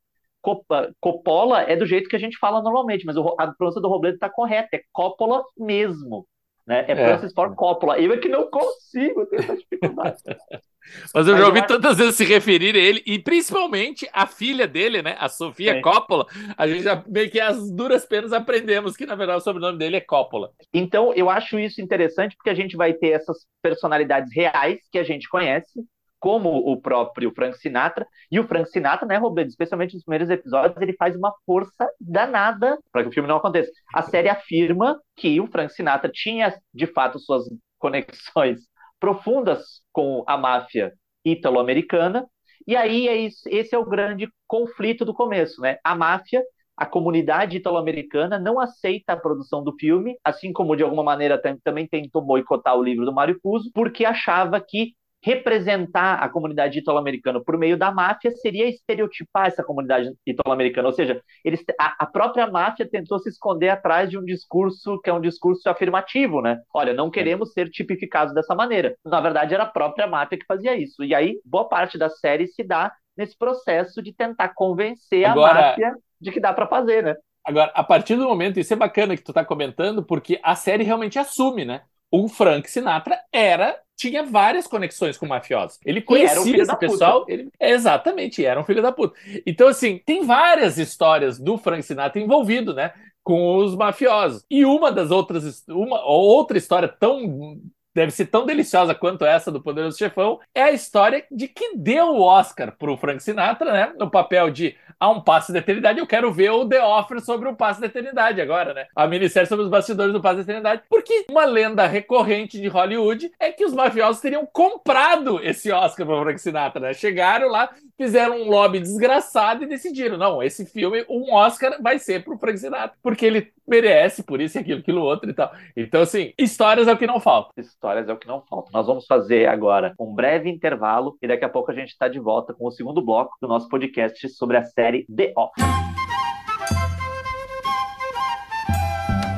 Coppola 1.00 1.62
é 1.62 1.74
do 1.74 1.86
jeito 1.86 2.08
que 2.08 2.14
a 2.16 2.18
gente 2.20 2.38
fala 2.38 2.62
normalmente, 2.62 3.04
mas 3.04 3.16
a 3.16 3.52
pronúncia 3.52 3.80
do 3.80 3.88
Robledo 3.88 4.14
está 4.14 4.30
correta, 4.30 4.76
é 4.76 4.80
Coppola 4.92 5.42
mesmo. 5.58 6.26
Né? 6.66 6.84
É, 6.88 6.92
é 6.92 6.96
Francis 6.96 7.32
Ford 7.32 7.54
Coppola. 7.54 7.98
Eu 7.98 8.12
é 8.12 8.18
que 8.18 8.28
não 8.28 8.50
consigo, 8.50 9.24
ter 9.26 9.40
essa 9.40 9.56
dificuldade. 9.56 10.18
Mas 11.12 11.26
eu 11.26 11.32
Mas 11.34 11.42
já 11.42 11.46
ouvi 11.48 11.58
eu... 11.60 11.66
tantas 11.66 11.98
vezes 11.98 12.14
se 12.14 12.24
referir 12.24 12.74
a 12.76 12.78
ele, 12.78 13.02
e 13.06 13.18
principalmente 13.18 14.08
a 14.12 14.26
filha 14.26 14.66
dele, 14.66 15.02
né? 15.02 15.16
A 15.18 15.28
Sofia 15.28 15.72
é. 15.72 15.80
Coppola. 15.80 16.26
A 16.56 16.66
gente 16.66 16.84
já 16.84 17.02
meio 17.06 17.30
que 17.30 17.40
as 17.40 17.70
duras 17.70 18.06
penas 18.06 18.32
aprendemos 18.32 18.96
que, 18.96 19.06
na 19.06 19.14
verdade, 19.14 19.38
o 19.38 19.42
sobrenome 19.42 19.78
dele 19.78 19.96
é 19.96 20.00
Coppola. 20.00 20.50
Então, 20.72 21.12
eu 21.14 21.28
acho 21.28 21.58
isso 21.58 21.80
interessante 21.80 22.36
porque 22.36 22.50
a 22.50 22.54
gente 22.54 22.76
vai 22.76 22.92
ter 22.92 23.08
essas 23.08 23.46
personalidades 23.60 24.32
reais 24.32 24.80
que 24.90 24.98
a 24.98 25.04
gente 25.04 25.28
conhece, 25.28 25.84
como 26.26 26.48
o 26.58 26.80
próprio 26.80 27.32
Frank 27.32 27.56
Sinatra. 27.56 28.04
E 28.32 28.40
o 28.40 28.44
Frank 28.48 28.68
Sinatra, 28.68 29.06
né, 29.06 29.16
Roberto, 29.16 29.48
especialmente 29.48 29.94
nos 29.94 30.02
primeiros 30.02 30.28
episódios, 30.28 30.82
ele 30.82 30.92
faz 30.94 31.14
uma 31.14 31.32
força 31.46 31.88
danada 32.00 32.76
para 32.90 33.04
que 33.04 33.10
o 33.10 33.12
filme 33.12 33.28
não 33.28 33.36
aconteça. 33.36 33.70
A 33.94 34.02
série 34.02 34.28
afirma 34.28 35.00
que 35.14 35.40
o 35.40 35.46
Frank 35.46 35.72
Sinatra 35.72 36.10
tinha, 36.12 36.52
de 36.74 36.86
fato, 36.88 37.20
suas 37.20 37.44
conexões 37.78 38.62
profundas 38.98 39.82
com 39.92 40.24
a 40.26 40.36
máfia 40.36 40.92
italo-americana. 41.24 42.26
E 42.66 42.74
aí 42.74 43.06
é 43.06 43.14
isso, 43.14 43.48
esse 43.48 43.72
é 43.72 43.78
o 43.78 43.86
grande 43.86 44.28
conflito 44.48 45.04
do 45.04 45.14
começo, 45.14 45.60
né? 45.60 45.76
A 45.84 45.94
máfia, 45.94 46.42
a 46.76 46.84
comunidade 46.84 47.58
italo-americana 47.58 48.36
não 48.36 48.58
aceita 48.58 49.12
a 49.12 49.16
produção 49.16 49.62
do 49.62 49.76
filme, 49.78 50.16
assim 50.24 50.52
como 50.52 50.74
de 50.74 50.82
alguma 50.82 51.04
maneira 51.04 51.40
também 51.62 51.86
tentou 51.86 52.20
boicotar 52.20 52.76
o 52.76 52.82
livro 52.82 53.04
do 53.04 53.14
Mário 53.14 53.38
Puzo, 53.40 53.70
porque 53.72 54.04
achava 54.04 54.60
que 54.60 54.95
representar 55.22 56.22
a 56.22 56.28
comunidade 56.28 56.78
italo-americana 56.78 57.42
por 57.42 57.58
meio 57.58 57.76
da 57.76 57.90
máfia 57.90 58.30
seria 58.30 58.68
estereotipar 58.68 59.46
essa 59.46 59.64
comunidade 59.64 60.12
italo-americana, 60.24 60.88
ou 60.88 60.94
seja, 60.94 61.20
eles, 61.44 61.64
a, 61.80 62.04
a, 62.04 62.06
própria 62.06 62.46
máfia 62.46 62.88
tentou 62.88 63.18
se 63.18 63.28
esconder 63.28 63.70
atrás 63.70 64.08
de 64.08 64.18
um 64.18 64.24
discurso 64.24 65.00
que 65.00 65.10
é 65.10 65.12
um 65.12 65.20
discurso 65.20 65.68
afirmativo, 65.68 66.40
né? 66.40 66.60
Olha, 66.72 66.94
não 66.94 67.10
queremos 67.10 67.52
ser 67.52 67.68
tipificados 67.70 68.34
dessa 68.34 68.54
maneira. 68.54 68.94
Na 69.04 69.20
verdade, 69.20 69.54
era 69.54 69.64
a 69.64 69.68
própria 69.68 70.06
máfia 70.06 70.38
que 70.38 70.46
fazia 70.46 70.76
isso. 70.76 71.02
E 71.02 71.14
aí, 71.14 71.40
boa 71.44 71.68
parte 71.68 71.98
da 71.98 72.08
série 72.08 72.46
se 72.46 72.62
dá 72.62 72.92
nesse 73.16 73.36
processo 73.36 74.02
de 74.02 74.12
tentar 74.12 74.50
convencer 74.54 75.24
Agora... 75.24 75.50
a 75.50 75.68
máfia 75.70 75.94
de 76.20 76.30
que 76.30 76.40
dá 76.40 76.52
para 76.52 76.66
fazer, 76.66 77.02
né? 77.02 77.14
Agora, 77.44 77.70
a 77.74 77.84
partir 77.84 78.16
do 78.16 78.26
momento, 78.26 78.58
isso 78.58 78.72
é 78.72 78.76
bacana 78.76 79.16
que 79.16 79.22
tu 79.22 79.30
está 79.30 79.44
comentando, 79.44 80.04
porque 80.04 80.40
a 80.42 80.56
série 80.56 80.82
realmente 80.82 81.18
assume, 81.18 81.64
né? 81.64 81.82
O 82.10 82.28
Frank 82.28 82.68
Sinatra 82.68 83.20
era 83.32 83.78
tinha 83.96 84.22
várias 84.22 84.66
conexões 84.66 85.16
com 85.16 85.26
mafiosos. 85.26 85.80
Ele 85.84 86.02
conhecia 86.02 86.40
um 86.40 86.62
esse 86.62 86.76
pessoal. 86.78 87.24
Ele, 87.26 87.48
exatamente, 87.58 88.44
era 88.44 88.60
um 88.60 88.64
filho 88.64 88.82
da 88.82 88.92
puta. 88.92 89.18
Então, 89.46 89.68
assim, 89.68 90.00
tem 90.04 90.24
várias 90.24 90.78
histórias 90.78 91.38
do 91.38 91.56
Frank 91.56 91.82
Sinatra 91.82 92.20
envolvido, 92.20 92.74
né? 92.74 92.92
Com 93.24 93.56
os 93.56 93.74
mafiosos. 93.74 94.44
E 94.50 94.64
uma 94.64 94.92
das 94.92 95.10
outras, 95.10 95.64
uma 95.68 96.04
outra 96.04 96.58
história 96.58 96.88
tão 96.88 97.58
deve 97.96 98.12
ser 98.12 98.26
tão 98.26 98.44
deliciosa 98.44 98.94
quanto 98.94 99.24
essa 99.24 99.50
do 99.50 99.62
Poderoso 99.62 99.96
Chefão, 99.96 100.38
é 100.54 100.64
a 100.64 100.70
história 100.70 101.24
de 101.30 101.48
que 101.48 101.78
deu 101.78 102.08
o 102.08 102.20
Oscar 102.20 102.76
pro 102.76 102.94
Frank 102.98 103.22
Sinatra, 103.22 103.72
né? 103.72 103.94
No 103.98 104.10
papel 104.10 104.50
de 104.50 104.76
a 104.98 105.10
um 105.10 105.20
passe 105.20 105.52
da 105.52 105.58
eternidade. 105.58 105.98
Eu 105.98 106.06
quero 106.06 106.32
ver 106.32 106.50
o 106.50 106.66
The 106.66 106.82
Offer 106.82 107.20
sobre 107.20 107.48
o 107.48 107.56
passe 107.56 107.80
da 107.80 107.86
eternidade 107.86 108.40
agora, 108.40 108.74
né? 108.74 108.86
A 108.94 109.06
minissérie 109.06 109.48
sobre 109.48 109.64
os 109.64 109.70
bastidores 109.70 110.12
do 110.12 110.20
passe 110.20 110.36
da 110.36 110.42
eternidade. 110.42 110.82
Porque 110.88 111.26
uma 111.30 111.44
lenda 111.44 111.86
recorrente 111.86 112.60
de 112.60 112.68
Hollywood 112.68 113.30
é 113.38 113.52
que 113.52 113.64
os 113.64 113.72
mafiosos 113.72 114.20
teriam 114.20 114.46
comprado 114.46 115.40
esse 115.42 115.70
Oscar 115.70 116.06
para 116.06 116.22
Frank 116.22 116.40
Sinatra, 116.40 116.80
né? 116.80 116.94
Chegaram 116.94 117.48
lá, 117.48 117.70
fizeram 117.96 118.42
um 118.42 118.48
lobby 118.48 118.80
desgraçado 118.80 119.64
e 119.64 119.66
decidiram: 119.66 120.16
não, 120.16 120.42
esse 120.42 120.64
filme, 120.66 121.04
um 121.08 121.34
Oscar 121.34 121.80
vai 121.82 121.98
ser 121.98 122.24
pro 122.24 122.38
Frank 122.38 122.58
Sinatra, 122.58 122.96
porque 123.02 123.26
ele 123.26 123.52
merece 123.66 124.22
por 124.22 124.40
isso 124.40 124.56
e 124.56 124.60
aquilo, 124.60 124.80
aquilo 124.80 125.02
outro 125.02 125.28
e 125.28 125.34
tal. 125.34 125.52
Então, 125.76 126.02
assim, 126.02 126.32
histórias 126.38 126.86
é 126.86 126.92
o 126.92 126.96
que 126.96 127.06
não 127.06 127.18
falta. 127.18 127.60
Histórias 127.60 128.08
é 128.08 128.12
o 128.12 128.16
que 128.16 128.28
não 128.28 128.40
falta. 128.42 128.70
Nós 128.72 128.86
vamos 128.86 129.06
fazer 129.06 129.48
agora 129.48 129.92
um 129.98 130.14
breve 130.14 130.48
intervalo 130.48 131.18
e 131.20 131.26
daqui 131.26 131.44
a 131.44 131.48
pouco 131.48 131.70
a 131.70 131.74
gente 131.74 131.88
está 131.88 132.06
de 132.06 132.20
volta 132.20 132.54
com 132.54 132.66
o 132.66 132.70
segundo 132.70 133.02
bloco 133.02 133.36
do 133.40 133.48
nosso 133.48 133.68
podcast 133.68 134.28
sobre 134.28 134.56
a 134.56 134.64
série 134.64 134.85
The 135.08 135.32
Office. 135.36 136.05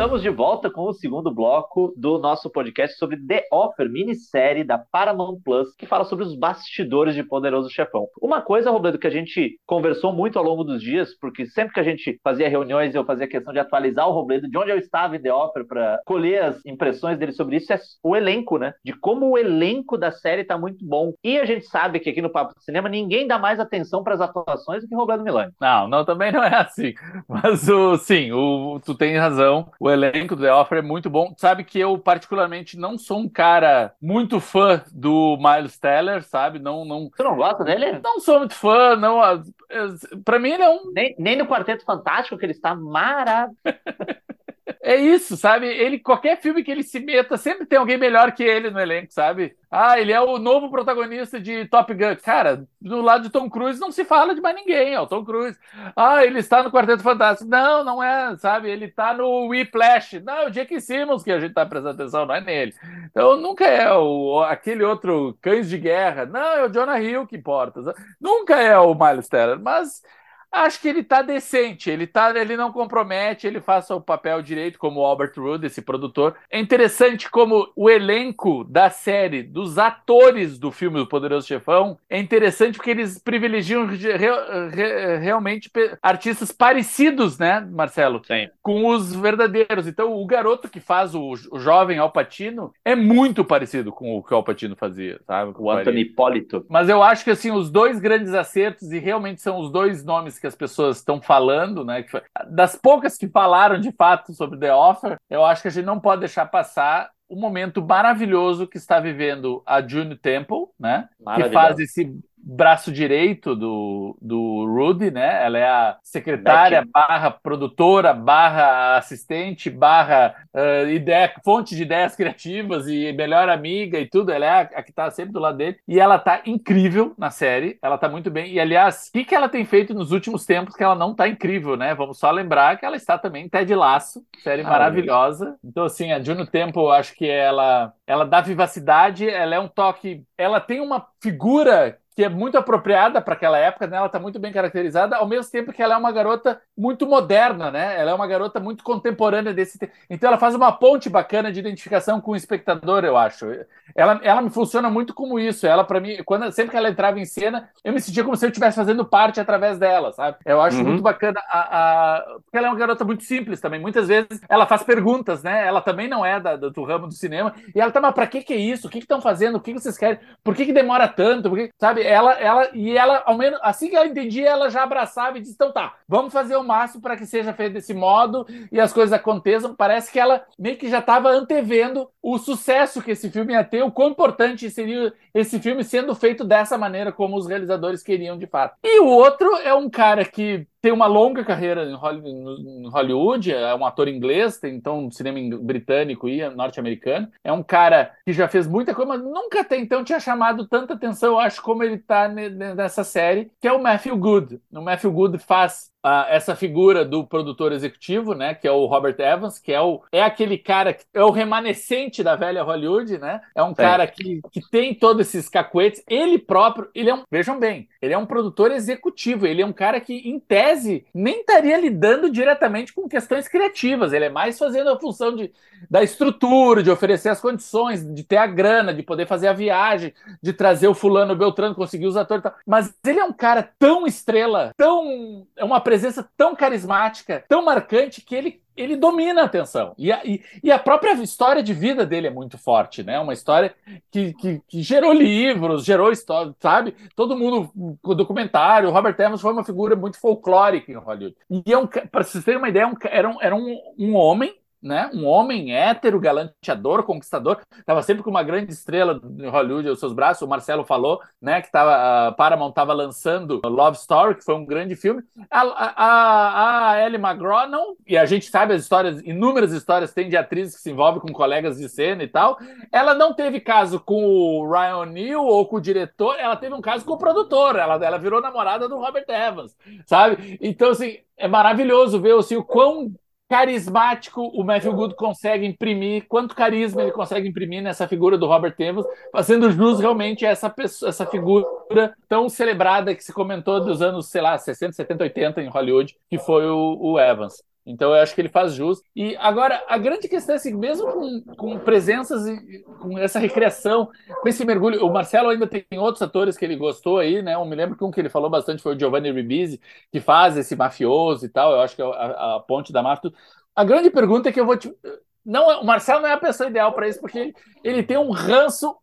Estamos 0.00 0.22
de 0.22 0.30
volta 0.30 0.70
com 0.70 0.84
o 0.84 0.94
segundo 0.94 1.30
bloco 1.30 1.92
do 1.94 2.18
nosso 2.18 2.48
podcast 2.48 2.96
sobre 2.96 3.18
The 3.18 3.46
Offer, 3.52 3.86
minissérie 3.90 4.64
da 4.64 4.78
Paramount 4.78 5.38
Plus, 5.44 5.74
que 5.76 5.84
fala 5.84 6.04
sobre 6.04 6.24
os 6.24 6.34
bastidores 6.34 7.14
de 7.14 7.22
Poderoso 7.22 7.68
Chefão. 7.68 8.08
Uma 8.18 8.40
coisa, 8.40 8.70
Robledo, 8.70 8.98
que 8.98 9.06
a 9.06 9.10
gente 9.10 9.58
conversou 9.66 10.10
muito 10.10 10.38
ao 10.38 10.44
longo 10.44 10.64
dos 10.64 10.82
dias, 10.82 11.14
porque 11.20 11.44
sempre 11.44 11.74
que 11.74 11.80
a 11.80 11.82
gente 11.82 12.18
fazia 12.24 12.48
reuniões, 12.48 12.94
eu 12.94 13.04
fazia 13.04 13.28
questão 13.28 13.52
de 13.52 13.58
atualizar 13.58 14.08
o 14.08 14.12
Robledo 14.12 14.48
de 14.48 14.56
onde 14.56 14.70
eu 14.70 14.78
estava 14.78 15.16
em 15.16 15.20
The 15.20 15.34
Offer 15.34 15.66
para 15.66 16.00
colher 16.06 16.44
as 16.44 16.64
impressões 16.64 17.18
dele 17.18 17.32
sobre 17.32 17.56
isso, 17.56 17.70
é 17.70 17.78
o 18.02 18.16
elenco, 18.16 18.56
né? 18.56 18.72
De 18.82 18.94
como 18.94 19.28
o 19.28 19.36
elenco 19.36 19.98
da 19.98 20.10
série 20.10 20.44
tá 20.44 20.56
muito 20.56 20.82
bom. 20.82 21.12
E 21.22 21.38
a 21.38 21.44
gente 21.44 21.66
sabe 21.66 22.00
que 22.00 22.08
aqui 22.08 22.22
no 22.22 22.32
Papo 22.32 22.54
de 22.56 22.64
Cinema 22.64 22.88
ninguém 22.88 23.26
dá 23.26 23.38
mais 23.38 23.60
atenção 23.60 24.02
para 24.02 24.14
as 24.14 24.22
atuações 24.22 24.82
do 24.82 24.88
que 24.88 24.94
Robledo 24.94 25.22
Milani. 25.22 25.52
Não, 25.60 25.86
não, 25.86 26.06
também 26.06 26.32
não 26.32 26.42
é 26.42 26.54
assim. 26.54 26.94
Mas 27.28 27.68
o, 27.68 27.98
sim, 27.98 28.32
o, 28.32 28.80
tu 28.82 28.94
tem 28.94 29.18
razão. 29.18 29.69
O 29.78 29.90
elenco 29.90 30.34
do 30.34 30.42
The 30.42 30.52
Offer 30.52 30.78
é 30.78 30.82
muito 30.82 31.10
bom. 31.10 31.34
Sabe 31.36 31.64
que 31.64 31.78
eu, 31.78 31.98
particularmente, 31.98 32.78
não 32.78 32.98
sou 32.98 33.18
um 33.18 33.28
cara 33.28 33.92
muito 34.00 34.40
fã 34.40 34.82
do 34.92 35.36
Miles 35.36 35.78
Teller, 35.78 36.22
sabe? 36.24 36.58
Não, 36.58 36.84
não... 36.84 37.10
Você 37.14 37.22
não 37.22 37.36
gosta 37.36 37.64
dele? 37.64 38.00
Não 38.02 38.20
sou 38.20 38.38
muito 38.38 38.54
fã, 38.54 38.96
não. 38.96 39.20
Pra 40.24 40.38
mim, 40.38 40.50
ele 40.50 40.62
é 40.62 40.68
um. 40.70 40.92
Nem, 40.92 41.14
nem 41.18 41.36
no 41.36 41.46
Quarteto 41.46 41.84
Fantástico, 41.84 42.36
que 42.38 42.44
ele 42.44 42.52
está 42.52 42.74
maravilhoso. 42.74 43.56
É 44.82 44.96
isso, 44.96 45.36
sabe? 45.36 45.66
Ele, 45.66 45.98
qualquer 45.98 46.40
filme 46.40 46.64
que 46.64 46.70
ele 46.70 46.82
se 46.82 46.98
meta, 47.00 47.36
sempre 47.36 47.66
tem 47.66 47.78
alguém 47.78 47.98
melhor 47.98 48.32
que 48.32 48.42
ele 48.42 48.70
no 48.70 48.80
elenco, 48.80 49.12
sabe? 49.12 49.54
Ah, 49.70 50.00
ele 50.00 50.10
é 50.10 50.18
o 50.20 50.38
novo 50.38 50.70
protagonista 50.70 51.38
de 51.38 51.66
Top 51.66 51.92
Gun. 51.92 52.16
Cara, 52.22 52.66
do 52.80 53.02
lado 53.02 53.24
de 53.24 53.30
Tom 53.30 53.48
Cruise 53.50 53.78
não 53.78 53.92
se 53.92 54.06
fala 54.06 54.34
de 54.34 54.40
mais 54.40 54.56
ninguém, 54.56 54.96
o 54.96 55.06
Tom 55.06 55.22
Cruise. 55.22 55.58
Ah, 55.94 56.24
ele 56.24 56.38
está 56.38 56.62
no 56.62 56.72
Quarteto 56.72 57.02
Fantástico. 57.02 57.48
Não, 57.50 57.84
não 57.84 58.02
é, 58.02 58.36
sabe? 58.38 58.70
Ele 58.70 58.86
está 58.86 59.12
no 59.12 59.48
Whiplash. 59.48 60.18
Não, 60.20 60.34
é 60.34 60.46
o 60.46 60.50
Jake 60.50 60.80
Simmons 60.80 61.22
que 61.22 61.30
a 61.30 61.38
gente 61.38 61.50
está 61.50 61.66
prestando 61.66 61.94
atenção, 62.02 62.24
não 62.24 62.34
é 62.34 62.40
nele. 62.40 62.74
Então 63.10 63.36
nunca 63.36 63.66
é 63.66 63.92
o, 63.92 64.42
aquele 64.44 64.82
outro 64.82 65.36
Cães 65.42 65.68
de 65.68 65.76
Guerra. 65.76 66.24
Não, 66.24 66.40
é 66.40 66.64
o 66.64 66.72
Jonah 66.72 67.00
Hill 67.00 67.26
que 67.26 67.36
importa. 67.36 67.82
Nunca 68.18 68.56
é 68.56 68.78
o 68.78 68.94
Miles 68.94 69.28
Teller, 69.28 69.60
mas 69.60 70.02
Acho 70.52 70.80
que 70.80 70.88
ele 70.88 71.04
tá 71.04 71.22
decente, 71.22 71.90
ele 71.90 72.06
tá, 72.06 72.32
ele 72.38 72.56
não 72.56 72.72
compromete, 72.72 73.46
ele 73.46 73.60
faz 73.60 73.88
o 73.90 74.00
papel 74.00 74.42
direito 74.42 74.78
como 74.78 75.00
o 75.00 75.04
Albert 75.04 75.32
Wood, 75.36 75.64
esse 75.64 75.80
produtor. 75.80 76.34
É 76.50 76.58
interessante 76.58 77.30
como 77.30 77.70
o 77.76 77.88
elenco 77.88 78.64
da 78.64 78.90
série, 78.90 79.42
dos 79.44 79.78
atores 79.78 80.58
do 80.58 80.72
filme 80.72 80.98
do 80.98 81.06
Poderoso 81.06 81.46
Chefão, 81.46 81.98
é 82.08 82.18
interessante 82.18 82.76
porque 82.76 82.90
eles 82.90 83.18
privilegiam 83.18 83.86
re, 83.86 83.96
re, 84.70 85.16
realmente 85.18 85.70
artistas 86.02 86.50
parecidos, 86.50 87.38
né, 87.38 87.60
Marcelo? 87.60 88.20
Sim. 88.26 88.48
Com 88.60 88.88
os 88.88 89.14
verdadeiros. 89.14 89.86
Então, 89.86 90.12
o 90.14 90.26
garoto 90.26 90.68
que 90.68 90.80
faz 90.80 91.14
o, 91.14 91.32
o 91.52 91.58
jovem 91.60 91.98
Alpatino 91.98 92.72
é 92.84 92.96
muito 92.96 93.44
parecido 93.44 93.92
com 93.92 94.16
o 94.16 94.22
que 94.22 94.34
o 94.34 94.36
Alpatino 94.36 94.74
fazia, 94.74 95.20
sabe? 95.26 95.54
O 95.56 95.70
Anthony 95.70 96.00
Hipólito. 96.00 96.66
Mas 96.68 96.88
eu 96.88 97.02
acho 97.02 97.22
que, 97.22 97.30
assim, 97.30 97.52
os 97.52 97.70
dois 97.70 98.00
grandes 98.00 98.34
acertos, 98.34 98.90
e 98.90 98.98
realmente 98.98 99.40
são 99.40 99.58
os 99.58 99.70
dois 99.70 100.04
nomes 100.04 100.39
que 100.40 100.46
as 100.46 100.54
pessoas 100.54 100.98
estão 100.98 101.20
falando, 101.20 101.84
né? 101.84 102.04
Das 102.50 102.74
poucas 102.74 103.16
que 103.16 103.28
falaram 103.28 103.78
de 103.78 103.92
fato 103.92 104.32
sobre 104.32 104.58
The 104.58 104.74
Offer, 104.74 105.18
eu 105.28 105.44
acho 105.44 105.62
que 105.62 105.68
a 105.68 105.70
gente 105.70 105.84
não 105.84 106.00
pode 106.00 106.20
deixar 106.20 106.46
passar 106.46 107.10
o 107.28 107.36
momento 107.36 107.80
maravilhoso 107.80 108.66
que 108.66 108.76
está 108.76 108.98
vivendo 108.98 109.62
a 109.64 109.86
June 109.86 110.16
Temple, 110.16 110.66
né? 110.78 111.08
Que 111.36 111.50
faz 111.50 111.78
esse 111.78 112.18
braço 112.42 112.92
direito 112.92 113.54
do, 113.54 114.16
do 114.20 114.66
Rudy, 114.66 115.10
né? 115.10 115.44
Ela 115.44 115.58
é 115.58 115.68
a 115.68 115.98
secretária 116.02 116.86
barra 116.92 117.30
produtora, 117.30 118.12
barra 118.12 118.96
assistente, 118.96 119.70
barra 119.70 120.34
uh, 120.54 120.88
ideia, 120.90 121.32
fonte 121.44 121.76
de 121.76 121.82
ideias 121.82 122.16
criativas 122.16 122.88
e 122.88 123.12
melhor 123.12 123.48
amiga 123.48 123.98
e 123.98 124.06
tudo. 124.06 124.32
Ela 124.32 124.46
é 124.46 124.50
a, 124.50 124.60
a 124.60 124.82
que 124.82 124.90
está 124.90 125.10
sempre 125.10 125.32
do 125.32 125.40
lado 125.40 125.58
dele. 125.58 125.78
E 125.86 126.00
ela 126.00 126.18
tá 126.18 126.42
incrível 126.46 127.14
na 127.16 127.30
série. 127.30 127.78
Ela 127.82 127.98
tá 127.98 128.08
muito 128.08 128.30
bem. 128.30 128.52
E, 128.52 128.58
aliás, 128.58 129.08
o 129.08 129.12
que, 129.12 129.24
que 129.24 129.34
ela 129.34 129.48
tem 129.48 129.64
feito 129.64 129.94
nos 129.94 130.12
últimos 130.12 130.44
tempos 130.44 130.74
que 130.74 130.82
ela 130.82 130.94
não 130.94 131.14
tá 131.14 131.28
incrível, 131.28 131.76
né? 131.76 131.94
Vamos 131.94 132.18
só 132.18 132.30
lembrar 132.30 132.78
que 132.78 132.84
ela 132.84 132.96
está 132.96 133.18
também 133.18 133.44
em 133.44 133.48
Ted 133.48 133.74
Laço, 133.74 134.24
série 134.42 134.62
ah, 134.62 134.68
maravilhosa. 134.68 135.56
Então, 135.64 135.84
assim, 135.84 136.12
a 136.12 136.20
Juno 136.20 136.46
Temple, 136.46 136.88
acho 136.90 137.14
que 137.14 137.28
ela, 137.28 137.92
ela 138.06 138.24
dá 138.24 138.40
vivacidade, 138.40 139.28
ela 139.28 139.54
é 139.54 139.58
um 139.58 139.68
toque... 139.68 140.24
Ela 140.36 140.58
tem 140.58 140.80
uma 140.80 141.06
figura 141.20 141.98
que 142.14 142.24
é 142.24 142.28
muito 142.28 142.58
apropriada 142.58 143.20
para 143.20 143.34
aquela 143.34 143.58
época, 143.58 143.86
né? 143.86 143.96
Ela 143.96 144.06
está 144.06 144.18
muito 144.18 144.38
bem 144.38 144.52
caracterizada, 144.52 145.16
ao 145.16 145.26
mesmo 145.26 145.50
tempo 145.50 145.72
que 145.72 145.82
ela 145.82 145.94
é 145.94 145.96
uma 145.96 146.12
garota 146.12 146.60
muito 146.76 147.06
moderna, 147.06 147.70
né? 147.70 147.98
Ela 147.98 148.10
é 148.10 148.14
uma 148.14 148.26
garota 148.26 148.58
muito 148.58 148.82
contemporânea 148.82 149.54
desse 149.54 149.78
tempo. 149.78 149.92
Então 150.08 150.28
ela 150.28 150.38
faz 150.38 150.54
uma 150.54 150.72
ponte 150.72 151.08
bacana 151.08 151.52
de 151.52 151.60
identificação 151.60 152.20
com 152.20 152.32
o 152.32 152.36
espectador, 152.36 153.04
eu 153.04 153.16
acho. 153.16 153.46
Ela, 153.94 154.20
ela 154.22 154.42
me 154.42 154.50
funciona 154.50 154.90
muito 154.90 155.14
como 155.14 155.38
isso. 155.38 155.66
Ela, 155.66 155.84
para 155.84 156.00
mim, 156.00 156.22
quando 156.24 156.50
sempre 156.52 156.72
que 156.72 156.76
ela 156.76 156.90
entrava 156.90 157.18
em 157.18 157.24
cena, 157.24 157.68
eu 157.84 157.92
me 157.92 158.00
sentia 158.00 158.24
como 158.24 158.36
se 158.36 158.44
eu 158.44 158.48
estivesse 158.48 158.76
fazendo 158.76 159.04
parte 159.04 159.40
através 159.40 159.78
dela, 159.78 160.12
sabe? 160.12 160.38
Eu 160.44 160.60
acho 160.60 160.78
uhum. 160.78 160.84
muito 160.84 161.02
bacana 161.02 161.40
a, 161.48 162.16
a, 162.16 162.20
porque 162.44 162.56
ela 162.56 162.68
é 162.68 162.70
uma 162.70 162.78
garota 162.78 163.04
muito 163.04 163.24
simples 163.24 163.60
também. 163.60 163.80
Muitas 163.80 164.08
vezes 164.08 164.40
ela 164.48 164.66
faz 164.66 164.82
perguntas, 164.82 165.42
né? 165.42 165.66
Ela 165.66 165.80
também 165.80 166.08
não 166.08 166.24
é 166.24 166.40
da, 166.40 166.56
do, 166.56 166.70
do 166.70 166.84
ramo 166.84 167.06
do 167.06 167.14
cinema. 167.14 167.54
E 167.74 167.80
ela 167.80 167.90
tá, 167.90 168.00
mas 168.00 168.14
pra 168.14 168.26
que 168.26 168.42
que 168.42 168.52
é 168.52 168.56
isso? 168.56 168.86
O 168.86 168.90
que 168.90 168.98
estão 168.98 169.20
fazendo? 169.20 169.56
O 169.56 169.60
que, 169.60 169.72
que 169.72 169.80
vocês 169.80 169.98
querem? 169.98 170.18
Por 170.42 170.54
que, 170.54 170.66
que 170.66 170.72
demora 170.72 171.08
tanto? 171.08 171.48
Porque, 171.48 171.70
sabe? 171.78 171.99
Ela, 172.02 172.32
ela, 172.34 172.70
e 172.74 172.96
ela, 172.96 173.22
ao 173.26 173.36
menos, 173.36 173.58
assim 173.62 173.88
que 173.88 173.96
ela 173.96 174.06
entendia, 174.06 174.48
ela 174.48 174.70
já 174.70 174.82
abraçava 174.82 175.38
e 175.38 175.40
disse: 175.40 175.54
então 175.54 175.72
tá, 175.72 175.94
vamos 176.08 176.32
fazer 176.32 176.56
o 176.56 176.64
máximo 176.64 177.02
para 177.02 177.16
que 177.16 177.26
seja 177.26 177.52
feito 177.52 177.74
desse 177.74 177.94
modo 177.94 178.46
e 178.70 178.80
as 178.80 178.92
coisas 178.92 179.12
aconteçam. 179.12 179.74
Parece 179.74 180.10
que 180.10 180.18
ela 180.18 180.44
meio 180.58 180.76
que 180.76 180.88
já 180.88 180.98
estava 180.98 181.30
antevendo 181.30 182.08
o 182.22 182.38
sucesso 182.38 183.02
que 183.02 183.12
esse 183.12 183.30
filme 183.30 183.52
ia 183.52 183.64
ter, 183.64 183.82
o 183.82 183.90
quão 183.90 184.10
importante 184.10 184.70
seria 184.70 185.12
esse 185.34 185.58
filme 185.58 185.84
sendo 185.84 186.14
feito 186.14 186.44
dessa 186.44 186.76
maneira, 186.76 187.12
como 187.12 187.36
os 187.36 187.46
realizadores 187.46 188.02
queriam 188.02 188.38
de 188.38 188.46
fato. 188.46 188.76
E 188.82 189.00
o 189.00 189.06
outro 189.06 189.48
é 189.56 189.74
um 189.74 189.88
cara 189.88 190.24
que 190.24 190.66
tem 190.80 190.92
uma 190.92 191.06
longa 191.06 191.44
carreira 191.44 191.84
em 191.84 192.88
Hollywood, 192.88 193.52
é 193.52 193.74
um 193.74 193.84
ator 193.84 194.08
inglês, 194.08 194.58
tem 194.58 194.74
então 194.74 195.10
cinema 195.10 195.38
britânico 195.58 196.28
e 196.28 196.48
norte-americano. 196.50 197.28
É 197.44 197.52
um 197.52 197.62
cara 197.62 198.12
que 198.24 198.32
já 198.32 198.48
fez 198.48 198.66
muita 198.66 198.94
coisa, 198.94 199.08
mas 199.08 199.22
nunca 199.22 199.60
até 199.60 199.76
então 199.76 200.02
tinha 200.02 200.20
chamado 200.20 200.66
tanta 200.66 200.94
atenção, 200.94 201.32
eu 201.32 201.38
acho, 201.38 201.62
como 201.62 201.82
ele 201.82 201.96
está 201.96 202.28
nessa 202.28 203.04
série, 203.04 203.50
que 203.60 203.68
é 203.68 203.72
o 203.72 203.82
Matthew 203.82 204.16
Good. 204.16 204.60
O 204.72 204.80
Matthew 204.80 205.12
Good 205.12 205.38
faz 205.38 205.89
uh, 206.04 206.26
essa 206.28 206.54
figura 206.54 207.04
do 207.04 207.26
produtor 207.26 207.72
executivo, 207.72 208.34
né, 208.34 208.54
que 208.54 208.66
é 208.66 208.72
o 208.72 208.86
Robert 208.86 209.16
Evans, 209.18 209.58
que 209.58 209.72
é, 209.72 209.80
o, 209.80 210.02
é 210.12 210.22
aquele 210.22 210.58
cara 210.58 210.92
que 210.92 211.04
é 211.14 211.22
o 211.22 211.30
remanescente 211.30 212.22
da 212.22 212.36
velha 212.36 212.62
Hollywood, 212.62 213.18
né? 213.18 213.40
É 213.54 213.62
um 213.62 213.70
Sim. 213.70 213.74
cara 213.74 214.06
que, 214.06 214.40
que 214.50 214.60
tem 214.70 214.94
todos 214.94 215.26
esses 215.26 215.48
cacuetes. 215.48 216.02
Ele 216.08 216.38
próprio, 216.38 216.88
ele 216.94 217.10
é 217.10 217.14
um, 217.14 217.22
vejam 217.30 217.58
bem, 217.58 217.88
ele 218.00 218.14
é 218.14 218.18
um 218.18 218.26
produtor 218.26 218.70
executivo, 218.70 219.46
ele 219.46 219.62
é 219.62 219.66
um 219.66 219.72
cara 219.72 220.00
que, 220.00 220.14
em 220.14 220.38
tese, 220.38 221.06
nem 221.14 221.40
estaria 221.40 221.80
lidando 221.80 222.30
diretamente 222.30 222.92
com 222.92 223.08
questões 223.08 223.48
criativas, 223.48 224.12
ele 224.12 224.26
é 224.26 224.30
mais 224.30 224.58
fazendo 224.58 224.90
a 224.90 224.98
função 224.98 225.34
de, 225.34 225.52
da 225.88 226.02
estrutura, 226.02 226.82
de 226.82 226.90
oferecer 226.90 227.28
as 227.28 227.40
condições, 227.40 228.04
de 228.14 228.24
ter 228.24 228.36
a 228.36 228.46
grana, 228.46 228.92
de 228.92 229.02
poder 229.02 229.26
fazer 229.26 229.48
a 229.48 229.52
viagem, 229.52 230.12
de 230.42 230.52
trazer 230.52 230.88
o 230.88 230.94
fulano 230.94 231.32
o 231.32 231.36
Beltrano, 231.36 231.74
conseguir 231.74 232.06
os 232.06 232.16
atores 232.16 232.40
e 232.40 232.42
tal. 232.44 232.54
Mas 232.66 232.92
ele 233.06 233.20
é 233.20 233.24
um 233.24 233.32
cara 233.32 233.68
tão 233.78 234.06
estrela, 234.06 234.72
tão. 234.76 235.46
É 235.56 235.64
uma 235.64 235.80
presença 235.90 236.30
tão 236.36 236.54
carismática, 236.54 237.44
tão 237.48 237.64
marcante, 237.64 238.20
que 238.20 238.32
ele, 238.32 238.62
ele 238.76 238.94
domina 238.94 239.42
a 239.42 239.46
atenção. 239.46 239.92
E 239.98 240.12
a, 240.12 240.24
e, 240.24 240.40
e 240.62 240.70
a 240.70 240.78
própria 240.78 241.14
história 241.14 241.64
de 241.64 241.74
vida 241.74 242.06
dele 242.06 242.28
é 242.28 242.30
muito 242.30 242.56
forte, 242.56 243.02
né? 243.02 243.18
Uma 243.18 243.32
história 243.32 243.74
que, 244.08 244.32
que, 244.34 244.62
que 244.68 244.82
gerou 244.82 245.12
livros, 245.12 245.84
gerou 245.84 246.12
história, 246.12 246.54
sabe? 246.60 246.94
Todo 247.16 247.36
mundo, 247.36 247.72
documentário, 248.14 248.88
Robert 248.90 249.16
Evans 249.18 249.40
foi 249.40 249.52
uma 249.52 249.64
figura 249.64 249.96
muito 249.96 250.16
folclórica 250.20 250.92
em 250.92 250.94
Hollywood. 250.94 251.36
E 251.50 251.72
é 251.72 251.76
um, 251.76 251.88
para 251.88 252.22
vocês 252.22 252.44
terem 252.44 252.58
uma 252.60 252.68
ideia, 252.68 252.86
um, 252.86 252.94
era, 253.02 253.28
um, 253.28 253.42
era 253.42 253.56
um, 253.56 253.76
um 253.98 254.14
homem 254.14 254.54
né? 254.82 255.10
Um 255.12 255.26
homem 255.26 255.74
hétero, 255.74 256.20
galanteador, 256.20 257.02
conquistador, 257.02 257.60
estava 257.78 258.02
sempre 258.02 258.22
com 258.22 258.30
uma 258.30 258.42
grande 258.42 258.72
estrela 258.72 259.20
de 259.22 259.46
Hollywood 259.46 259.88
aos 259.88 260.00
seus 260.00 260.12
braços. 260.12 260.42
O 260.42 260.48
Marcelo 260.48 260.84
falou, 260.84 261.20
né, 261.40 261.60
que 261.60 261.70
tava, 261.70 262.28
a 262.28 262.32
Paramount 262.32 262.70
estava 262.70 262.92
lançando 262.92 263.60
Love 263.64 263.96
Story, 263.98 264.36
que 264.36 264.44
foi 264.44 264.54
um 264.54 264.64
grande 264.64 264.96
filme. 264.96 265.22
A, 265.50 265.62
a, 265.62 266.90
a 266.90 267.06
Ellie 267.06 267.20
McGraw 267.20 267.68
não, 267.68 267.96
e 268.06 268.16
a 268.16 268.24
gente 268.24 268.46
sabe 268.50 268.74
as 268.74 268.82
histórias, 268.82 269.20
inúmeras 269.22 269.72
histórias 269.72 270.12
tem 270.12 270.28
de 270.28 270.36
atrizes 270.36 270.76
que 270.76 270.82
se 270.82 270.90
envolvem 270.90 271.20
com 271.20 271.32
colegas 271.32 271.78
de 271.78 271.88
cena 271.88 272.22
e 272.22 272.28
tal. 272.28 272.58
Ela 272.90 273.14
não 273.14 273.34
teve 273.34 273.60
caso 273.60 274.00
com 274.00 274.24
o 274.24 274.70
Ryan 274.70 274.96
O'Neill 274.98 275.44
ou 275.44 275.66
com 275.66 275.76
o 275.76 275.80
diretor, 275.80 276.38
ela 276.38 276.56
teve 276.56 276.74
um 276.74 276.80
caso 276.80 277.04
com 277.04 277.14
o 277.14 277.18
produtor. 277.18 277.76
Ela, 277.76 277.94
ela 278.04 278.18
virou 278.18 278.40
namorada 278.40 278.88
do 278.88 278.98
Robert 278.98 279.26
Evans, 279.28 279.76
sabe? 280.06 280.58
Então, 280.60 280.90
assim, 280.90 281.18
é 281.36 281.48
maravilhoso 281.48 282.20
ver 282.20 282.36
assim, 282.36 282.56
o 282.56 282.64
quão 282.64 283.12
carismático 283.50 284.42
o 284.54 284.62
Matthew 284.62 284.94
Good 284.94 285.16
consegue 285.16 285.66
imprimir, 285.66 286.24
quanto 286.28 286.54
carisma 286.54 287.02
ele 287.02 287.10
consegue 287.10 287.48
imprimir 287.48 287.82
nessa 287.82 288.06
figura 288.06 288.38
do 288.38 288.46
Robert 288.46 288.76
Evans, 288.78 289.04
fazendo 289.32 289.72
jus 289.72 289.98
realmente 289.98 290.46
a 290.46 290.50
essa, 290.50 290.70
pessoa, 290.70 291.08
essa 291.08 291.26
figura 291.26 291.66
tão 292.28 292.48
celebrada 292.48 293.12
que 293.12 293.24
se 293.24 293.32
comentou 293.32 293.80
dos 293.84 294.00
anos, 294.00 294.28
sei 294.28 294.40
lá, 294.40 294.56
60, 294.56 294.92
70, 294.92 295.24
80 295.24 295.62
em 295.62 295.68
Hollywood, 295.68 296.16
que 296.30 296.38
foi 296.38 296.64
o, 296.64 296.96
o 297.00 297.18
Evans. 297.18 297.60
Então 297.90 298.14
eu 298.14 298.22
acho 298.22 298.34
que 298.34 298.40
ele 298.40 298.48
faz 298.48 298.74
jus. 298.74 299.02
E 299.14 299.36
agora, 299.36 299.82
a 299.88 299.98
grande 299.98 300.28
questão 300.28 300.54
é 300.54 300.56
assim, 300.56 300.74
mesmo 300.74 301.12
com, 301.12 301.40
com 301.56 301.78
presenças, 301.78 302.42
com 303.00 303.18
essa 303.18 303.38
recriação, 303.38 304.08
com 304.40 304.48
esse 304.48 304.64
mergulho, 304.64 305.04
o 305.04 305.12
Marcelo 305.12 305.48
ainda 305.50 305.66
tem 305.66 305.84
outros 305.98 306.22
atores 306.22 306.56
que 306.56 306.64
ele 306.64 306.76
gostou 306.76 307.18
aí, 307.18 307.42
né? 307.42 307.54
Eu 307.54 307.64
me 307.64 307.74
lembro 307.74 307.96
que 307.96 308.04
um 308.04 308.10
que 308.10 308.20
ele 308.20 308.28
falou 308.28 308.48
bastante 308.48 308.82
foi 308.82 308.94
o 308.94 308.98
Giovanni 308.98 309.32
Ribisi, 309.32 309.80
que 310.12 310.20
faz 310.20 310.56
esse 310.56 310.76
mafioso 310.76 311.44
e 311.44 311.48
tal, 311.48 311.72
eu 311.72 311.80
acho 311.80 311.96
que 311.96 312.02
é 312.02 312.04
a, 312.04 312.56
a 312.56 312.60
ponte 312.60 312.92
da 312.92 313.02
máfia. 313.02 313.32
A 313.74 313.84
grande 313.84 314.10
pergunta 314.10 314.48
é 314.48 314.52
que 314.52 314.60
eu 314.60 314.66
vou 314.66 314.76
te... 314.76 314.94
Não, 315.44 315.70
é, 315.70 315.76
o 315.78 315.84
Marcelo 315.84 316.20
não 316.20 316.28
é 316.28 316.32
a 316.32 316.38
pessoa 316.38 316.68
ideal 316.68 316.92
para 316.92 317.08
isso, 317.08 317.20
porque 317.20 317.54
ele 317.82 318.02
tem 318.02 318.18
um 318.18 318.30
ranço 318.30 318.96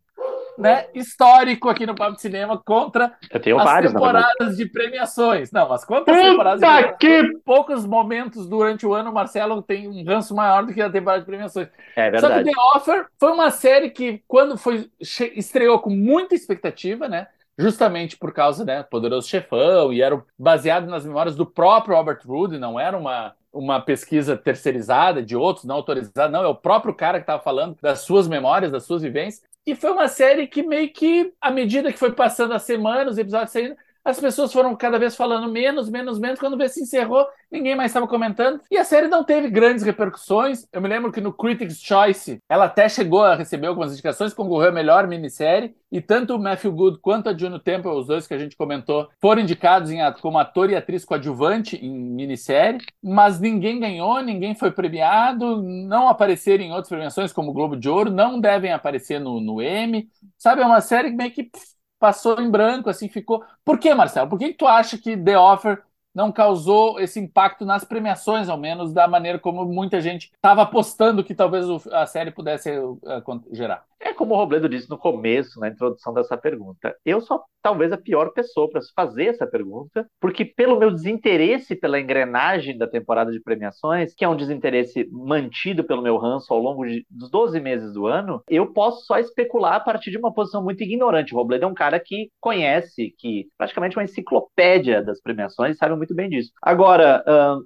né, 0.58 0.88
histórico 0.94 1.70
aqui 1.70 1.86
no 1.86 1.96
Papo 1.96 2.16
de 2.16 2.22
Cinema 2.22 2.62
contra 2.64 3.14
as 3.32 3.64
vários, 3.64 3.94
temporadas 3.94 4.58
de 4.58 4.66
premiações. 4.66 5.52
Não, 5.52 5.70
mas 5.70 5.86
quantas 5.86 6.16
Puta 6.16 6.30
temporadas 6.30 6.62
de 6.62 6.98
que... 6.98 7.38
poucos 7.46 7.86
momentos 7.86 8.48
durante 8.48 8.86
o 8.86 8.94
ano 8.94 9.12
o 9.12 9.14
Marcelo 9.14 9.62
tem 9.62 9.88
um 9.88 10.04
ranço 10.04 10.36
maior 10.36 10.66
do 10.66 10.74
que 10.74 10.82
a 10.82 10.90
temporada 10.90 11.22
de 11.22 11.26
premiações. 11.26 11.68
É 11.96 12.10
verdade. 12.10 12.34
Só 12.34 12.40
que 12.40 12.52
The 12.52 12.62
Offer 12.76 13.06
foi 13.20 13.32
uma 13.32 13.52
série 13.52 13.90
que, 13.90 14.22
quando 14.28 14.58
foi 14.58 14.90
estreou 15.00 15.80
com 15.80 15.90
muita 15.90 16.36
expectativa, 16.36 17.08
né? 17.08 17.28
Justamente 17.58 18.16
por 18.16 18.32
causa, 18.32 18.64
né, 18.64 18.84
Poderoso 18.84 19.28
Chefão, 19.28 19.92
e 19.92 20.00
era 20.00 20.24
baseado 20.38 20.86
nas 20.86 21.04
memórias 21.04 21.36
do 21.36 21.44
próprio 21.44 21.96
Robert 21.96 22.20
Rude, 22.24 22.60
não 22.60 22.80
era 22.80 22.96
uma, 22.96 23.34
uma 23.52 23.82
pesquisa 23.82 24.38
terceirizada 24.38 25.24
de 25.24 25.36
outros, 25.36 25.66
não 25.66 25.76
autorizada, 25.76 26.30
não, 26.30 26.44
é 26.44 26.48
o 26.48 26.54
próprio 26.54 26.94
cara 26.94 27.18
que 27.18 27.24
estava 27.24 27.42
falando 27.42 27.76
das 27.82 28.02
suas 28.02 28.28
memórias, 28.28 28.72
das 28.72 28.84
suas 28.84 29.02
vivências. 29.02 29.44
E 29.68 29.76
foi 29.76 29.92
uma 29.92 30.10
série 30.10 30.48
que 30.48 30.64
meio 30.64 30.92
que, 30.94 31.34
à 31.42 31.52
medida 31.52 31.94
que 31.94 32.00
foi 32.00 32.14
passando 32.16 32.54
as 32.56 32.64
semanas, 32.64 33.14
os 33.14 33.20
episódios 33.20 33.52
saindo, 33.52 33.78
as 34.08 34.22
pessoas 34.22 34.54
foram 34.54 34.74
cada 34.74 34.98
vez 34.98 35.18
falando 35.18 35.52
menos, 35.52 35.90
menos, 35.90 36.18
menos. 36.18 36.40
Quando 36.40 36.58
vê 36.58 36.70
se 36.70 36.82
encerrou, 36.82 37.28
ninguém 37.52 37.76
mais 37.76 37.92
estava 37.92 38.08
comentando. 38.08 38.62
E 38.72 38.78
a 38.78 38.86
série 38.86 39.10
não 39.10 39.22
teve 39.22 39.50
grandes 39.50 39.84
repercussões. 39.84 40.66
Eu 40.72 40.82
me 40.82 40.88
lembro 40.88 41.12
que 41.12 41.20
no 41.20 41.34
Critics' 41.34 41.82
Choice 41.82 42.42
ela 42.48 42.66
até 42.66 42.88
chegou 42.88 43.22
a 43.26 43.36
receber 43.36 43.68
algumas 43.68 43.92
indicações, 43.92 44.34
concorreu 44.34 44.70
a 44.70 44.72
melhor 44.72 45.06
minissérie. 45.08 45.76
E 45.92 46.00
tanto 46.00 46.36
o 46.36 46.40
Matthew 46.40 46.72
Good 46.72 47.00
quanto 47.00 47.28
a 47.28 47.38
Juno 47.38 47.60
Temple, 47.60 47.92
os 47.92 48.08
dois 48.08 48.26
que 48.26 48.34
a 48.34 48.38
gente 48.38 48.56
comentou, 48.56 49.10
foram 49.20 49.42
indicados 49.42 49.92
em, 49.92 50.00
como 50.22 50.38
ator 50.38 50.70
e 50.70 50.76
atriz 50.76 51.04
coadjuvante 51.04 51.76
em 51.76 51.92
minissérie. 51.92 52.80
Mas 53.04 53.42
ninguém 53.42 53.78
ganhou, 53.78 54.22
ninguém 54.22 54.56
foi 54.56 54.72
premiado, 54.72 55.62
não 55.62 56.08
apareceram 56.08 56.64
em 56.64 56.72
outras 56.72 56.88
premiações, 56.88 57.34
como 57.34 57.52
o 57.52 57.54
Globo 57.54 57.76
de 57.76 57.90
Ouro, 57.90 58.10
não 58.10 58.40
devem 58.40 58.72
aparecer 58.72 59.20
no, 59.20 59.42
no 59.42 59.62
Emmy. 59.62 60.08
Sabe, 60.38 60.62
é 60.62 60.66
uma 60.66 60.80
série 60.80 61.12
meio 61.12 61.32
que 61.32 61.52
passou 62.00 62.40
em 62.40 62.50
branco, 62.50 62.90
assim, 62.90 63.10
ficou. 63.10 63.44
Por 63.64 63.80
que, 63.80 63.94
Marcelo? 63.94 64.30
Por 64.30 64.40
que, 64.40 64.54
tu 64.54 64.68
acha 64.68 64.98
que 64.98 65.18
The 65.18 65.38
Offer 65.38 65.82
não 66.14 66.32
causou 66.32 67.00
esse 67.00 67.20
impacto 67.20 67.64
nas 67.64 67.86
premiações, 67.86 68.50
ao 68.50 68.58
menos, 68.58 68.92
da 68.92 69.08
maneira 69.08 69.38
como 69.38 69.64
muita 69.66 70.02
gente 70.02 70.32
estava 70.34 70.64
apostando 70.64 71.24
que 71.24 71.36
talvez 71.36 71.66
a 71.92 72.08
série 72.08 72.32
pudesse 72.32 72.72
uh, 72.72 73.44
gerar? 73.52 73.86
É 74.00 74.14
como 74.14 74.34
o 74.34 74.38
Robledo 74.38 74.70
disse 74.70 74.90
no 74.90 74.98
começo, 74.98 75.60
na 75.60 75.70
introdução 75.70 76.14
dessa 76.14 76.38
pergunta. 76.38 76.96
Eu 77.06 77.22
sou 77.22 77.42
talvez 77.62 77.92
a 77.92 77.98
pior 77.98 78.32
pessoa 78.32 78.70
para 78.70 78.82
fazer 78.96 79.26
essa 79.26 79.46
pergunta, 79.46 80.08
porque 80.22 80.46
pelo 80.46 80.78
meu 80.78 80.92
desinteresse 80.92 81.76
pela 81.76 82.00
engrenagem 82.00 82.78
da 82.78 82.88
temporada 82.88 83.32
de 83.32 83.42
premiações, 83.42 84.14
que 84.16 84.24
é 84.24 84.30
um 84.30 84.38
desinteresse 84.38 85.08
mantido 85.12 85.84
pelo 85.84 86.02
meu 86.02 86.18
ranço 86.18 86.54
ao 86.54 86.60
longo 86.60 86.86
de, 86.86 87.06
dos 87.10 87.30
12 87.30 87.60
meses 87.60 87.94
do 87.94 88.08
ano, 88.08 88.42
eu 88.48 88.72
posso 88.72 89.06
só 89.06 89.18
especular 89.18 89.74
a 89.74 89.80
partir 89.80 90.12
de 90.12 90.18
uma 90.18 90.34
posição 90.34 90.64
muito 90.64 90.82
ignorante. 90.84 91.34
O 91.34 91.38
Robledo 91.38 91.66
é 91.66 91.68
um 91.68 91.74
cara 91.74 92.00
que 92.00 92.30
conhece, 92.40 93.14
que 93.18 93.48
praticamente 93.58 93.98
uma 93.98 94.04
enciclopédia 94.04 95.04
das 95.04 95.22
premiações, 95.22 95.78
sabe 95.78 95.96
muito 95.96 96.16
bem 96.16 96.30
disso. 96.30 96.52
Agora, 96.62 97.24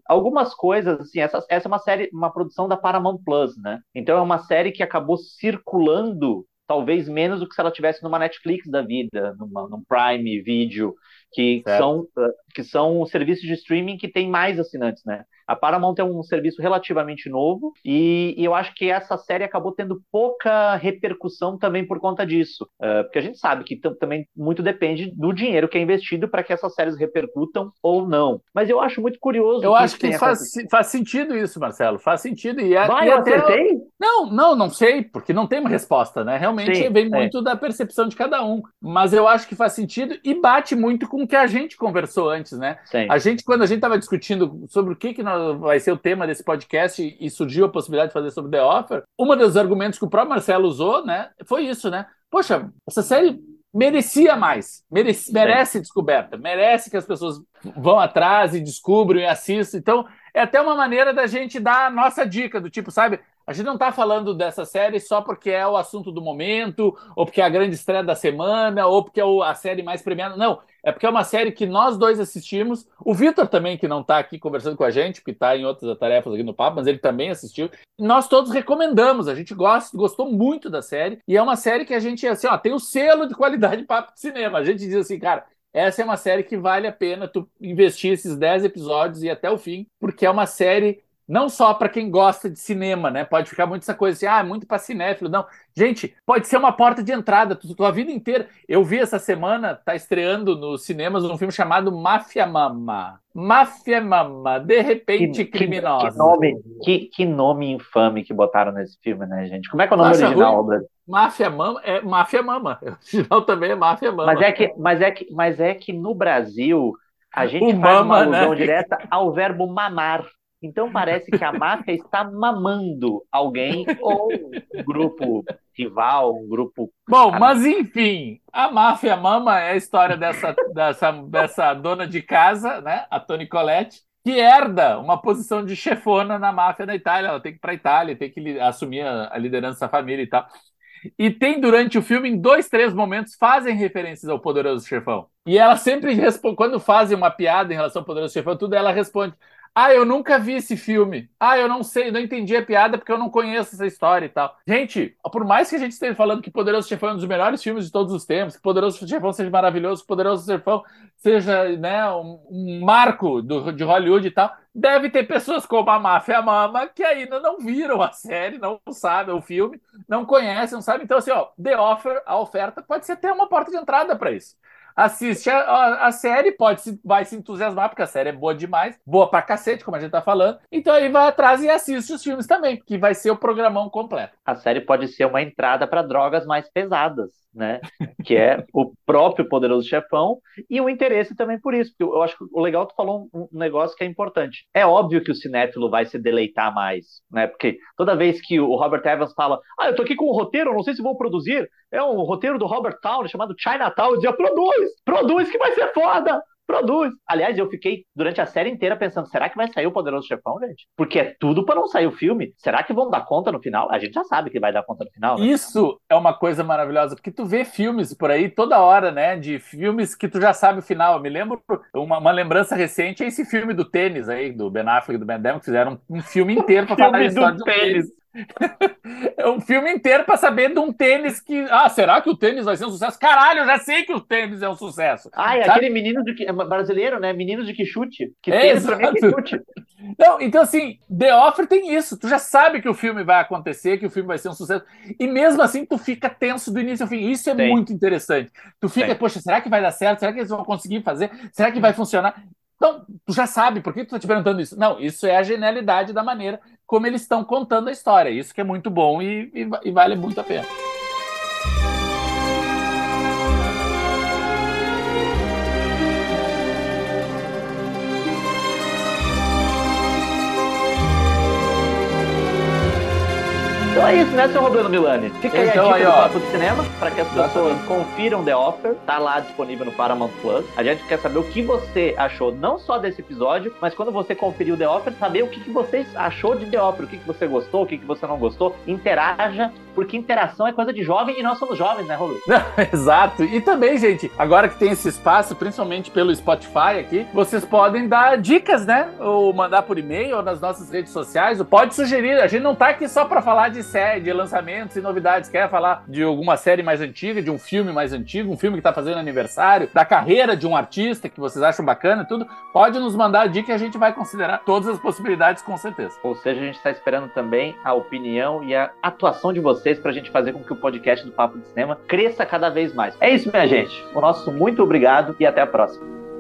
algumas 0.07 0.55
coisas, 0.55 0.99
assim, 0.99 1.19
essa, 1.19 1.45
essa 1.49 1.67
é 1.67 1.69
uma 1.69 1.79
série, 1.79 2.09
uma 2.13 2.31
produção 2.31 2.67
da 2.67 2.77
Paramount 2.77 3.19
Plus, 3.23 3.55
né? 3.57 3.79
Então 3.93 4.17
é 4.17 4.21
uma 4.21 4.39
série 4.39 4.71
que 4.71 4.81
acabou 4.81 5.17
circulando 5.17 6.20
talvez 6.67 7.07
menos 7.09 7.39
do 7.39 7.47
que 7.47 7.55
se 7.55 7.61
ela 7.61 7.71
tivesse 7.71 8.03
numa 8.03 8.19
Netflix 8.19 8.69
da 8.69 8.81
vida, 8.81 9.35
numa, 9.37 9.67
num 9.67 9.83
Prime 9.83 10.41
Video, 10.41 10.95
que 11.31 11.63
são, 11.65 12.07
ah, 12.17 12.29
que 12.53 12.63
são 12.63 13.05
serviços 13.05 13.43
de 13.43 13.53
streaming 13.53 13.97
que 13.97 14.07
têm 14.07 14.29
mais 14.29 14.59
assinantes, 14.59 15.03
né? 15.05 15.23
A 15.47 15.55
Paramount 15.55 15.95
é 15.97 16.03
um 16.03 16.23
serviço 16.23 16.61
relativamente 16.61 17.29
novo 17.29 17.73
e, 17.83 18.33
e 18.37 18.45
eu 18.45 18.55
acho 18.55 18.73
que 18.73 18.89
essa 18.89 19.17
série 19.17 19.43
acabou 19.43 19.73
tendo 19.73 20.01
pouca 20.09 20.75
repercussão 20.75 21.57
também 21.57 21.85
por 21.85 21.99
conta 21.99 22.25
disso. 22.25 22.65
Uh, 22.81 23.03
porque 23.03 23.19
a 23.19 23.21
gente 23.21 23.37
sabe 23.37 23.65
que 23.65 23.75
também 23.99 24.25
muito 24.35 24.63
depende 24.63 25.11
do 25.13 25.33
dinheiro 25.33 25.67
que 25.67 25.77
é 25.77 25.81
investido 25.81 26.29
para 26.29 26.41
que 26.41 26.53
essas 26.53 26.73
séries 26.73 26.97
repercutam 26.97 27.69
ou 27.83 28.07
não. 28.07 28.41
Mas 28.53 28.69
eu 28.69 28.79
acho 28.79 29.01
muito 29.01 29.19
curioso. 29.19 29.65
Eu 29.65 29.73
que 29.73 29.83
acho 29.83 29.97
que 29.97 30.17
faz, 30.17 30.53
faz 30.69 30.87
sentido 30.87 31.35
isso, 31.35 31.59
Marcelo. 31.59 31.99
Faz 31.99 32.21
sentido. 32.21 32.61
E, 32.61 32.73
Vai, 32.73 33.07
e 33.07 33.09
eu 33.09 33.17
até... 33.17 33.35
acertei? 33.35 33.77
Não, 33.99 34.31
não, 34.31 34.55
não 34.55 34.69
sei, 34.69 35.03
porque 35.03 35.33
não 35.33 35.47
tem 35.47 35.59
uma 35.59 35.69
resposta, 35.69 36.23
né? 36.23 36.37
Realmente 36.37 36.75
Sim, 36.75 36.89
vem 36.91 37.07
é. 37.07 37.09
muito 37.09 37.41
da 37.41 37.57
percepção 37.57 38.07
de 38.07 38.15
cada 38.15 38.41
um. 38.43 38.61
Mas 38.81 39.11
eu 39.11 39.27
acho 39.27 39.47
que 39.47 39.55
faz 39.55 39.73
sentido 39.73 40.17
e 40.23 40.33
bate 40.33 40.75
muito 40.75 41.09
com 41.09 41.20
o 41.23 41.27
que 41.27 41.35
a 41.35 41.47
gente 41.47 41.77
conversou 41.77 42.29
antes, 42.29 42.57
né? 42.57 42.79
Sim. 42.85 43.07
A 43.09 43.17
gente, 43.17 43.43
quando 43.43 43.63
a 43.63 43.65
gente 43.65 43.77
estava 43.77 43.97
discutindo 43.97 44.65
sobre 44.69 44.93
o 44.93 44.95
que, 44.95 45.13
que 45.13 45.23
vai 45.59 45.79
ser 45.79 45.91
o 45.91 45.97
tema 45.97 46.27
desse 46.27 46.43
podcast 46.43 47.17
e 47.19 47.29
surgiu 47.29 47.65
a 47.65 47.69
possibilidade 47.69 48.09
de 48.09 48.13
fazer 48.13 48.31
sobre 48.31 48.51
The 48.51 48.63
Offer, 48.63 49.03
um 49.17 49.35
dos 49.35 49.57
argumentos 49.57 49.97
que 49.97 50.05
o 50.05 50.09
próprio 50.09 50.31
Marcelo 50.31 50.67
usou, 50.67 51.05
né, 51.05 51.29
foi 51.45 51.63
isso, 51.63 51.89
né? 51.89 52.05
Poxa, 52.29 52.69
essa 52.87 53.01
série 53.01 53.39
merecia 53.73 54.35
mais, 54.35 54.83
merece, 54.91 55.31
merece 55.31 55.79
descoberta, 55.79 56.37
merece 56.37 56.89
que 56.89 56.97
as 56.97 57.05
pessoas 57.05 57.41
vão 57.77 57.99
atrás 57.99 58.53
e 58.53 58.59
descubram 58.59 59.19
e 59.19 59.25
assistam. 59.25 59.77
Então, 59.77 60.05
é 60.33 60.41
até 60.41 60.59
uma 60.59 60.75
maneira 60.75 61.13
da 61.13 61.25
gente 61.25 61.59
dar 61.59 61.87
a 61.87 61.89
nossa 61.89 62.25
dica, 62.25 62.59
do 62.59 62.69
tipo, 62.69 62.91
sabe, 62.91 63.19
a 63.45 63.53
gente 63.53 63.65
não 63.65 63.73
está 63.73 63.91
falando 63.91 64.33
dessa 64.33 64.65
série 64.65 64.99
só 64.99 65.21
porque 65.21 65.49
é 65.49 65.65
o 65.65 65.77
assunto 65.77 66.11
do 66.11 66.21
momento, 66.21 66.95
ou 67.15 67.25
porque 67.25 67.41
é 67.41 67.45
a 67.45 67.49
grande 67.49 67.75
estreia 67.75 68.03
da 68.03 68.15
semana, 68.15 68.85
ou 68.87 69.03
porque 69.03 69.21
é 69.21 69.25
a 69.43 69.55
série 69.55 69.83
mais 69.83 70.01
premiada. 70.01 70.35
Não, 70.37 70.59
é 70.83 70.91
porque 70.91 71.05
é 71.05 71.09
uma 71.09 71.23
série 71.23 71.51
que 71.51 71.65
nós 71.65 71.97
dois 71.97 72.19
assistimos. 72.19 72.87
O 73.03 73.13
Vitor 73.13 73.47
também, 73.47 73.77
que 73.77 73.87
não 73.87 74.01
está 74.01 74.17
aqui 74.17 74.39
conversando 74.39 74.75
com 74.75 74.83
a 74.83 74.91
gente, 74.91 75.23
que 75.23 75.31
está 75.31 75.55
em 75.55 75.65
outras 75.65 75.97
tarefas 75.97 76.33
aqui 76.33 76.43
no 76.43 76.53
papo, 76.53 76.77
mas 76.77 76.87
ele 76.87 76.97
também 76.97 77.29
assistiu. 77.29 77.69
Nós 77.99 78.27
todos 78.27 78.51
recomendamos, 78.51 79.27
a 79.27 79.35
gente 79.35 79.53
gosta, 79.53 79.95
gostou 79.95 80.31
muito 80.31 80.69
da 80.69 80.81
série. 80.81 81.19
E 81.27 81.37
é 81.37 81.41
uma 81.41 81.55
série 81.55 81.85
que 81.85 81.93
a 81.93 81.99
gente, 81.99 82.27
assim, 82.27 82.47
ó, 82.47 82.57
tem 82.57 82.73
o 82.73 82.79
selo 82.79 83.27
de 83.27 83.35
qualidade 83.35 83.83
papo 83.85 84.13
de 84.13 84.19
cinema. 84.19 84.57
A 84.57 84.63
gente 84.63 84.79
diz 84.79 84.95
assim, 84.95 85.19
cara, 85.19 85.45
essa 85.73 86.01
é 86.01 86.05
uma 86.05 86.17
série 86.17 86.43
que 86.43 86.57
vale 86.57 86.87
a 86.87 86.91
pena 86.91 87.27
tu 87.27 87.47
investir 87.59 88.13
esses 88.13 88.35
10 88.35 88.65
episódios 88.65 89.23
e 89.23 89.29
até 89.29 89.49
o 89.49 89.57
fim, 89.57 89.87
porque 89.99 90.25
é 90.25 90.29
uma 90.29 90.45
série 90.45 91.03
não 91.31 91.47
só 91.47 91.73
para 91.73 91.87
quem 91.87 92.11
gosta 92.11 92.49
de 92.49 92.59
cinema, 92.59 93.09
né? 93.09 93.23
Pode 93.23 93.49
ficar 93.49 93.65
muito 93.65 93.83
essa 93.83 93.95
coisa 93.95 94.17
assim, 94.17 94.25
ah, 94.25 94.39
é 94.39 94.43
muito 94.43 94.67
para 94.67 94.77
cinéfilo. 94.77 95.29
Não, 95.29 95.45
gente, 95.73 96.13
pode 96.25 96.45
ser 96.45 96.57
uma 96.57 96.73
porta 96.73 97.01
de 97.01 97.13
entrada. 97.13 97.55
Tua 97.55 97.89
vida 97.89 98.11
inteira. 98.11 98.49
Eu 98.67 98.83
vi 98.83 98.99
essa 98.99 99.17
semana, 99.17 99.73
tá 99.73 99.95
estreando 99.95 100.57
nos 100.57 100.83
cinemas 100.83 101.23
um 101.23 101.37
filme 101.37 101.53
chamado 101.53 101.89
Máfia 101.89 102.45
Mama. 102.45 103.17
Máfia 103.33 104.01
Mama, 104.01 104.59
de 104.59 104.81
repente 104.81 105.45
que, 105.45 105.51
criminosa. 105.51 106.07
Que, 106.07 106.11
que, 106.11 106.17
nome, 106.17 106.61
que, 106.83 106.99
que, 106.99 107.25
nome 107.25 107.71
infame 107.71 108.25
que 108.25 108.33
botaram 108.33 108.73
nesse 108.73 108.99
filme, 109.01 109.25
né, 109.25 109.45
gente? 109.45 109.69
Como 109.69 109.81
é 109.81 109.87
que 109.87 109.93
é 109.93 109.95
o 109.95 109.99
nome 109.99 110.09
original, 110.09 110.57
Albert? 110.57 110.83
Máfia 111.07 111.49
Mama 111.49 111.79
é 111.85 112.01
Máfia 112.01 112.43
Mama. 112.43 112.77
O 112.83 112.87
original 112.87 113.41
também 113.43 113.71
é 113.71 113.75
Máfia 113.75 114.11
Mama. 114.11 114.33
Mas 114.33 114.41
é 114.41 114.51
que, 114.51 114.73
mas 114.77 115.01
é 115.01 115.11
que, 115.11 115.33
mas 115.33 115.59
é 115.61 115.73
que 115.73 115.93
no 115.93 116.13
Brasil 116.13 116.91
A 117.33 117.47
gente 117.47 117.73
o 117.73 117.79
faz 117.79 117.99
mama, 117.99 118.03
uma 118.03 118.17
alusão 118.17 118.49
né? 118.49 118.55
direta 118.57 118.97
ao 119.09 119.31
verbo 119.31 119.65
mamar. 119.65 120.25
Então 120.61 120.91
parece 120.91 121.31
que 121.31 121.43
a 121.43 121.51
máfia 121.51 121.93
está 121.93 122.23
mamando 122.23 123.23
alguém 123.31 123.85
ou 123.99 124.29
um 124.31 124.83
grupo 124.83 125.43
rival, 125.75 126.35
um 126.35 126.47
grupo. 126.47 126.91
Bom, 127.09 127.31
mas 127.31 127.65
enfim, 127.65 128.39
a 128.53 128.69
máfia 128.69 129.17
mama 129.17 129.59
é 129.59 129.71
a 129.71 129.75
história 129.75 130.15
dessa, 130.15 130.55
dessa, 130.73 131.11
dessa 131.11 131.73
dona 131.73 132.07
de 132.07 132.21
casa, 132.21 132.79
né? 132.81 133.05
A 133.09 133.19
Toni 133.19 133.47
Collette, 133.47 134.01
que 134.23 134.39
herda 134.39 134.99
uma 134.99 135.19
posição 135.19 135.65
de 135.65 135.75
chefona 135.75 136.37
na 136.37 136.51
máfia 136.51 136.85
da 136.85 136.95
Itália. 136.95 137.29
Ela 137.29 137.39
tem 137.39 137.53
que 137.53 137.57
ir 137.57 137.61
para 137.61 137.71
a 137.71 137.75
Itália, 137.75 138.15
tem 138.15 138.29
que 138.29 138.59
assumir 138.59 139.01
a, 139.01 139.33
a 139.33 139.37
liderança 139.37 139.81
da 139.81 139.89
família 139.89 140.23
e 140.23 140.27
tal. 140.27 140.45
E 141.17 141.31
tem 141.31 141.59
durante 141.59 141.97
o 141.97 142.01
filme, 142.01 142.29
em 142.29 142.39
dois, 142.39 142.69
três 142.69 142.93
momentos, 142.93 143.35
fazem 143.35 143.75
referências 143.75 144.29
ao 144.29 144.39
Poderoso 144.39 144.87
Chefão. 144.87 145.27
E 145.45 145.57
ela 145.57 145.75
sempre 145.75 146.13
responde, 146.13 146.55
quando 146.55 146.79
fazem 146.79 147.17
uma 147.17 147.31
piada 147.31 147.73
em 147.73 147.75
relação 147.75 148.01
ao 148.01 148.05
Poderoso 148.05 148.33
Chefão, 148.33 148.55
tudo 148.55 148.75
ela 148.75 148.91
responde: 148.91 149.33
ah, 149.73 149.93
eu 149.93 150.05
nunca 150.05 150.37
vi 150.37 150.53
esse 150.55 150.75
filme. 150.75 151.29
Ah, 151.39 151.57
eu 151.57 151.67
não 151.69 151.81
sei, 151.81 152.11
não 152.11 152.19
entendi 152.19 152.55
a 152.57 152.65
piada 152.65 152.97
porque 152.97 153.11
eu 153.11 153.17
não 153.17 153.29
conheço 153.29 153.73
essa 153.73 153.85
história 153.85 154.25
e 154.25 154.29
tal. 154.29 154.57
Gente, 154.67 155.15
por 155.31 155.45
mais 155.45 155.69
que 155.69 155.77
a 155.77 155.79
gente 155.79 155.93
esteja 155.93 156.13
falando 156.13 156.41
que 156.41 156.51
Poderoso 156.51 156.89
Chefão 156.89 157.09
é 157.09 157.13
um 157.13 157.15
dos 157.15 157.25
melhores 157.25 157.63
filmes 157.63 157.85
de 157.85 157.91
todos 157.91 158.13
os 158.13 158.25
tempos, 158.25 158.57
que 158.57 158.61
Poderoso 158.61 159.07
Chefão 159.07 159.31
seja 159.31 159.49
maravilhoso, 159.49 160.01
que 160.01 160.07
Poderoso 160.07 160.45
Chefão 160.45 160.83
seja 161.15 161.69
né, 161.77 162.05
um, 162.11 162.39
um 162.49 162.81
marco 162.83 163.41
do, 163.41 163.71
de 163.71 163.83
Hollywood 163.83 164.27
e 164.27 164.31
tal, 164.31 164.53
deve 164.75 165.09
ter 165.09 165.23
pessoas 165.23 165.65
como 165.65 165.89
a 165.89 165.99
Máfia 165.99 166.41
Mama 166.41 166.87
que 166.87 167.03
ainda 167.03 167.39
não 167.39 167.57
viram 167.57 168.01
a 168.01 168.11
série, 168.11 168.57
não 168.57 168.79
sabem 168.91 169.33
o 169.33 169.41
filme, 169.41 169.81
não 170.07 170.25
conhecem, 170.25 170.75
não 170.75 170.81
sabem. 170.81 171.05
Então, 171.05 171.17
assim, 171.17 171.31
ó, 171.31 171.47
The 171.61 171.79
Offer, 171.79 172.21
a 172.25 172.37
oferta, 172.37 172.81
pode 172.81 173.05
ser 173.05 173.13
até 173.13 173.31
uma 173.31 173.47
porta 173.47 173.71
de 173.71 173.77
entrada 173.77 174.17
para 174.17 174.31
isso 174.33 174.55
assiste 174.95 175.49
a, 175.49 175.59
a, 175.59 176.07
a, 176.07 176.11
série, 176.11 176.51
pode 176.51 176.81
se, 176.81 176.99
vai 177.03 177.25
se 177.25 177.35
entusiasmar, 177.35 177.89
porque 177.89 178.01
a 178.01 178.07
série 178.07 178.29
é 178.29 178.33
boa 178.33 178.53
demais, 178.53 178.99
boa 179.05 179.29
pra 179.29 179.41
cacete, 179.41 179.83
como 179.83 179.97
a 179.97 179.99
gente 179.99 180.11
tá 180.11 180.21
falando. 180.21 180.59
Então 180.71 180.93
aí 180.93 181.09
vai 181.09 181.27
atrás 181.27 181.61
e 181.63 181.69
assiste 181.69 182.13
os 182.13 182.23
filmes 182.23 182.47
também, 182.47 182.81
que 182.85 182.97
vai 182.97 183.13
ser 183.13 183.31
o 183.31 183.37
programão 183.37 183.89
completo. 183.89 184.37
A 184.45 184.55
série 184.55 184.81
pode 184.81 185.07
ser 185.07 185.25
uma 185.25 185.41
entrada 185.41 185.87
para 185.87 186.01
drogas 186.01 186.45
mais 186.45 186.69
pesadas 186.69 187.41
né? 187.53 187.81
Que 188.23 188.35
é 188.35 188.63
o 188.73 188.93
próprio 189.05 189.47
poderoso 189.47 189.87
chefão 189.87 190.39
e 190.69 190.79
o 190.79 190.89
interesse 190.89 191.35
também 191.35 191.59
por 191.59 191.73
isso. 191.73 191.91
Porque 191.91 192.03
eu 192.03 192.21
acho 192.21 192.37
que 192.37 192.45
o 192.51 192.61
legal 192.61 192.85
tu 192.85 192.95
falou 192.95 193.29
um 193.33 193.47
negócio 193.51 193.95
que 193.95 194.03
é 194.03 194.07
importante. 194.07 194.65
É 194.73 194.85
óbvio 194.85 195.23
que 195.23 195.31
o 195.31 195.35
cinéfilo 195.35 195.89
vai 195.89 196.05
se 196.05 196.17
deleitar 196.17 196.73
mais, 196.73 197.21
né? 197.31 197.47
Porque 197.47 197.77
toda 197.97 198.15
vez 198.15 198.41
que 198.41 198.59
o 198.59 198.75
Robert 198.75 199.05
Evans 199.05 199.33
fala, 199.33 199.59
ah, 199.79 199.89
eu 199.89 199.95
tô 199.95 200.03
aqui 200.03 200.15
com 200.15 200.29
um 200.29 200.33
roteiro, 200.33 200.73
não 200.73 200.83
sei 200.83 200.93
se 200.93 201.01
vou 201.01 201.17
produzir, 201.17 201.69
é 201.91 202.01
um 202.01 202.21
roteiro 202.21 202.57
do 202.57 202.65
Robert 202.65 202.99
Town 203.01 203.27
chamado 203.27 203.55
Chinatown, 203.57 204.11
eu 204.11 204.15
dizia, 204.15 204.33
produz, 204.33 204.80
produz 205.05 205.49
que 205.49 205.57
vai 205.57 205.71
ser 205.73 205.91
foda 205.93 206.41
produz. 206.71 207.11
Aliás, 207.27 207.57
eu 207.57 207.69
fiquei 207.69 208.05
durante 208.15 208.39
a 208.39 208.45
série 208.45 208.69
inteira 208.69 208.95
pensando: 208.95 209.27
será 209.27 209.49
que 209.49 209.57
vai 209.57 209.67
sair 209.67 209.87
o 209.87 209.91
Poderoso 209.91 210.27
Chefão, 210.27 210.57
gente? 210.61 210.87
Porque 210.95 211.19
é 211.19 211.35
tudo 211.37 211.65
para 211.65 211.75
não 211.75 211.87
sair 211.87 212.07
o 212.07 212.11
filme. 212.11 212.53
Será 212.57 212.81
que 212.81 212.93
vão 212.93 213.09
dar 213.09 213.25
conta 213.25 213.51
no 213.51 213.61
final? 213.61 213.91
A 213.91 213.99
gente 213.99 214.13
já 214.13 214.23
sabe 214.23 214.49
que 214.49 214.59
vai 214.59 214.71
dar 214.71 214.83
conta 214.83 215.03
no 215.03 215.11
final. 215.11 215.37
Né? 215.37 215.47
Isso 215.47 215.99
é 216.09 216.15
uma 216.15 216.33
coisa 216.33 216.63
maravilhosa, 216.63 217.15
porque 217.15 217.31
tu 217.31 217.45
vê 217.45 217.65
filmes 217.65 218.13
por 218.13 218.31
aí 218.31 218.49
toda 218.49 218.79
hora, 218.79 219.11
né? 219.11 219.35
De 219.35 219.59
filmes 219.59 220.15
que 220.15 220.29
tu 220.29 220.39
já 220.39 220.53
sabe 220.53 220.79
o 220.79 220.83
final. 220.83 221.15
Eu 221.15 221.21
me 221.21 221.29
lembro, 221.29 221.61
uma, 221.93 222.19
uma 222.19 222.31
lembrança 222.31 222.75
recente 222.75 223.23
é 223.23 223.27
esse 223.27 223.43
filme 223.45 223.73
do 223.73 223.83
tênis 223.83 224.29
aí, 224.29 224.51
do 224.53 224.69
Ben 224.69 224.87
Affleck 224.87 225.15
e 225.15 225.19
do 225.19 225.25
Ben 225.25 225.41
Damon, 225.41 225.59
que 225.59 225.65
fizeram 225.65 225.99
um, 226.09 226.17
um 226.17 226.21
filme 226.21 226.55
inteiro 226.55 226.87
para 226.87 226.95
falar 226.97 227.17
a 227.17 227.25
história 227.25 227.57
do 227.57 227.63
tênis. 227.63 228.20
É 229.37 229.49
um 229.49 229.59
filme 229.59 229.91
inteiro 229.91 230.23
para 230.23 230.37
saber 230.37 230.73
de 230.73 230.79
um 230.79 230.93
tênis 230.93 231.39
que. 231.39 231.65
Ah, 231.69 231.89
será 231.89 232.21
que 232.21 232.29
o 232.29 232.37
tênis 232.37 232.63
vai 232.63 232.77
ser 232.77 232.85
um 232.85 232.91
sucesso? 232.91 233.19
Caralho, 233.19 233.61
eu 233.61 233.65
já 233.65 233.79
sei 233.79 234.03
que 234.03 234.13
o 234.13 234.21
tênis 234.21 234.61
é 234.61 234.69
um 234.69 234.75
sucesso. 234.75 235.29
Ah, 235.33 235.57
é 235.57 235.67
aquele 235.67 235.89
menino 235.89 236.23
de, 236.23 236.45
é 236.45 236.53
brasileiro, 236.53 237.19
né? 237.19 237.33
Menino 237.33 237.65
de 237.65 237.73
que 237.73 237.83
chute. 237.85 238.31
Que 238.41 238.51
é, 238.51 238.61
tênis 238.61 238.87
é 238.87 239.11
que 239.11 239.19
chute. 239.19 239.61
Não, 240.17 240.41
então, 240.41 240.61
assim, 240.61 240.97
The 241.15 241.35
Offer 241.35 241.67
tem 241.67 241.93
isso. 241.93 242.17
Tu 242.17 242.27
já 242.27 242.39
sabe 242.39 242.81
que 242.81 242.89
o 242.89 242.93
filme 242.93 243.23
vai 243.23 243.39
acontecer, 243.39 243.97
que 243.97 244.05
o 244.05 244.09
filme 244.09 244.27
vai 244.27 244.37
ser 244.37 244.49
um 244.49 244.53
sucesso. 244.53 244.83
E 245.19 245.27
mesmo 245.27 245.61
assim, 245.61 245.85
tu 245.85 245.97
fica 245.97 246.29
tenso 246.29 246.71
do 246.71 246.79
início 246.79 247.03
ao 247.03 247.09
fim. 247.09 247.29
Isso 247.29 247.49
é 247.49 247.53
muito 247.53 247.93
interessante. 247.93 248.51
Tu 248.79 248.89
fica, 248.89 249.07
Tem. 249.07 249.15
poxa, 249.15 249.39
será 249.39 249.61
que 249.61 249.69
vai 249.69 249.81
dar 249.81 249.91
certo? 249.91 250.19
Será 250.19 250.33
que 250.33 250.39
eles 250.39 250.49
vão 250.49 250.63
conseguir 250.63 251.01
fazer? 251.01 251.31
Será 251.51 251.71
que 251.71 251.79
vai 251.79 251.93
funcionar? 251.93 252.43
Então, 252.81 253.05
tu 253.27 253.31
já 253.31 253.45
sabe, 253.45 253.79
por 253.79 253.93
que 253.93 254.03
tu 254.03 254.09
tá 254.09 254.17
te 254.17 254.25
perguntando 254.25 254.59
isso? 254.59 254.75
Não, 254.75 254.99
isso 254.99 255.27
é 255.27 255.37
a 255.37 255.43
genialidade 255.43 256.13
da 256.13 256.23
maneira 256.23 256.59
como 256.87 257.05
eles 257.05 257.21
estão 257.21 257.43
contando 257.43 257.89
a 257.89 257.91
história. 257.91 258.31
Isso 258.31 258.55
que 258.55 258.59
é 258.59 258.63
muito 258.63 258.89
bom 258.89 259.21
e, 259.21 259.51
e, 259.53 259.69
e 259.83 259.91
vale 259.91 260.15
muito 260.15 260.41
a 260.41 260.43
pena. 260.43 260.65
Então 274.01 274.09
é 274.09 274.15
isso, 274.15 274.31
né, 274.31 274.47
seu 274.47 274.61
Roberto 274.63 274.89
Milani? 274.89 275.29
Fica 275.41 275.59
aí 275.59 275.69
então, 275.69 275.91
a 275.91 275.93
dica 275.93 275.95
aí, 275.97 276.05
do 276.05 276.11
Papo 276.11 276.39
de 276.39 276.47
Cinema, 276.47 276.83
para 276.97 277.11
que 277.11 277.21
as 277.21 277.27
pessoas 277.27 277.79
confiram 277.83 278.43
The 278.43 278.55
Offer, 278.55 278.95
tá 279.05 279.19
lá 279.19 279.39
disponível 279.39 279.85
no 279.85 279.91
Paramount 279.91 280.31
Plus. 280.41 280.65
A 280.75 280.83
gente 280.83 281.03
quer 281.03 281.19
saber 281.19 281.37
o 281.37 281.43
que 281.43 281.61
você 281.61 282.15
achou, 282.17 282.51
não 282.51 282.79
só 282.79 282.97
desse 282.97 283.21
episódio, 283.21 283.71
mas 283.79 283.93
quando 283.93 284.11
você 284.11 284.33
conferiu 284.33 284.75
The 284.75 284.89
Offer, 284.89 285.13
saber 285.19 285.43
o 285.43 285.47
que, 285.47 285.59
que 285.59 285.69
você 285.69 286.03
achou 286.15 286.55
de 286.55 286.65
The 286.65 286.81
Offer, 286.81 287.05
o 287.05 287.07
que, 287.07 287.17
que 287.17 287.27
você 287.27 287.45
gostou, 287.45 287.83
o 287.83 287.85
que, 287.85 287.99
que 287.99 288.05
você 288.05 288.25
não 288.25 288.39
gostou. 288.39 288.75
Interaja, 288.87 289.71
porque 289.93 290.17
interação 290.17 290.67
é 290.67 290.73
coisa 290.73 290.93
de 290.93 291.03
jovem 291.03 291.39
e 291.39 291.43
nós 291.43 291.57
somos 291.57 291.77
jovens, 291.77 292.07
né, 292.07 292.15
Rolo? 292.15 292.37
Exato. 292.91 293.43
E 293.43 293.61
também, 293.61 293.97
gente, 293.97 294.31
agora 294.37 294.67
que 294.67 294.77
tem 294.77 294.91
esse 294.91 295.07
espaço, 295.07 295.55
principalmente 295.55 296.11
pelo 296.11 296.33
Spotify 296.35 296.99
aqui, 296.99 297.27
vocês 297.33 297.65
podem 297.65 298.07
dar 298.07 298.37
dicas, 298.37 298.85
né? 298.85 299.09
Ou 299.19 299.53
mandar 299.53 299.83
por 299.83 299.97
e-mail 299.97 300.37
ou 300.37 300.43
nas 300.43 300.59
nossas 300.59 300.89
redes 300.89 301.11
sociais, 301.11 301.59
ou 301.59 301.65
pode 301.65 301.95
sugerir. 301.95 302.39
A 302.41 302.47
gente 302.47 302.63
não 302.63 302.75
tá 302.75 302.89
aqui 302.89 303.07
só 303.07 303.25
para 303.25 303.41
falar 303.41 303.69
de 303.69 303.83
série, 303.83 304.21
de 304.21 304.31
lançamentos 304.31 304.95
e 304.95 305.01
novidades. 305.01 305.49
Quer 305.49 305.69
falar 305.69 306.03
de 306.07 306.23
alguma 306.23 306.57
série 306.57 306.83
mais 306.83 307.01
antiga, 307.01 307.41
de 307.41 307.51
um 307.51 307.57
filme 307.57 307.91
mais 307.91 308.13
antigo, 308.13 308.51
um 308.51 308.57
filme 308.57 308.77
que 308.77 308.83
tá 308.83 308.93
fazendo 308.93 309.17
aniversário, 309.17 309.89
da 309.93 310.05
carreira 310.05 310.55
de 310.55 310.67
um 310.67 310.75
artista 310.75 311.29
que 311.29 311.39
vocês 311.39 311.63
acham 311.63 311.85
bacana 311.85 312.23
e 312.23 312.27
tudo, 312.27 312.47
pode 312.73 312.99
nos 312.99 313.15
mandar 313.15 313.41
a 313.41 313.47
dica 313.47 313.71
e 313.71 313.75
a 313.75 313.77
gente 313.77 313.97
vai 313.97 314.13
considerar 314.13 314.59
todas 314.65 314.87
as 314.89 314.99
possibilidades 314.99 315.61
com 315.61 315.77
certeza. 315.77 316.17
Ou 316.23 316.35
seja, 316.35 316.61
a 316.61 316.65
gente 316.65 316.77
está 316.77 316.91
esperando 316.91 317.29
também 317.29 317.75
a 317.83 317.93
opinião 317.93 318.63
e 318.63 318.75
a 318.75 318.91
atuação 319.01 319.53
de 319.53 319.59
vocês 319.81 319.99
para 319.99 320.11
a 320.11 320.13
gente 320.13 320.29
fazer 320.29 320.53
com 320.53 320.63
que 320.63 320.71
o 320.71 320.75
podcast 320.75 321.25
do 321.25 321.31
Papo 321.31 321.57
de 321.57 321.65
Cinema 321.67 321.97
cresça 322.07 322.45
cada 322.45 322.69
vez 322.69 322.93
mais. 322.93 323.15
É 323.19 323.29
isso, 323.29 323.49
minha 323.51 323.67
gente. 323.67 324.03
O 324.13 324.21
nosso 324.21 324.51
muito 324.51 324.81
obrigado 324.83 325.35
e 325.39 325.45
até 325.45 325.61
a 325.61 325.67
próxima. 325.67 326.30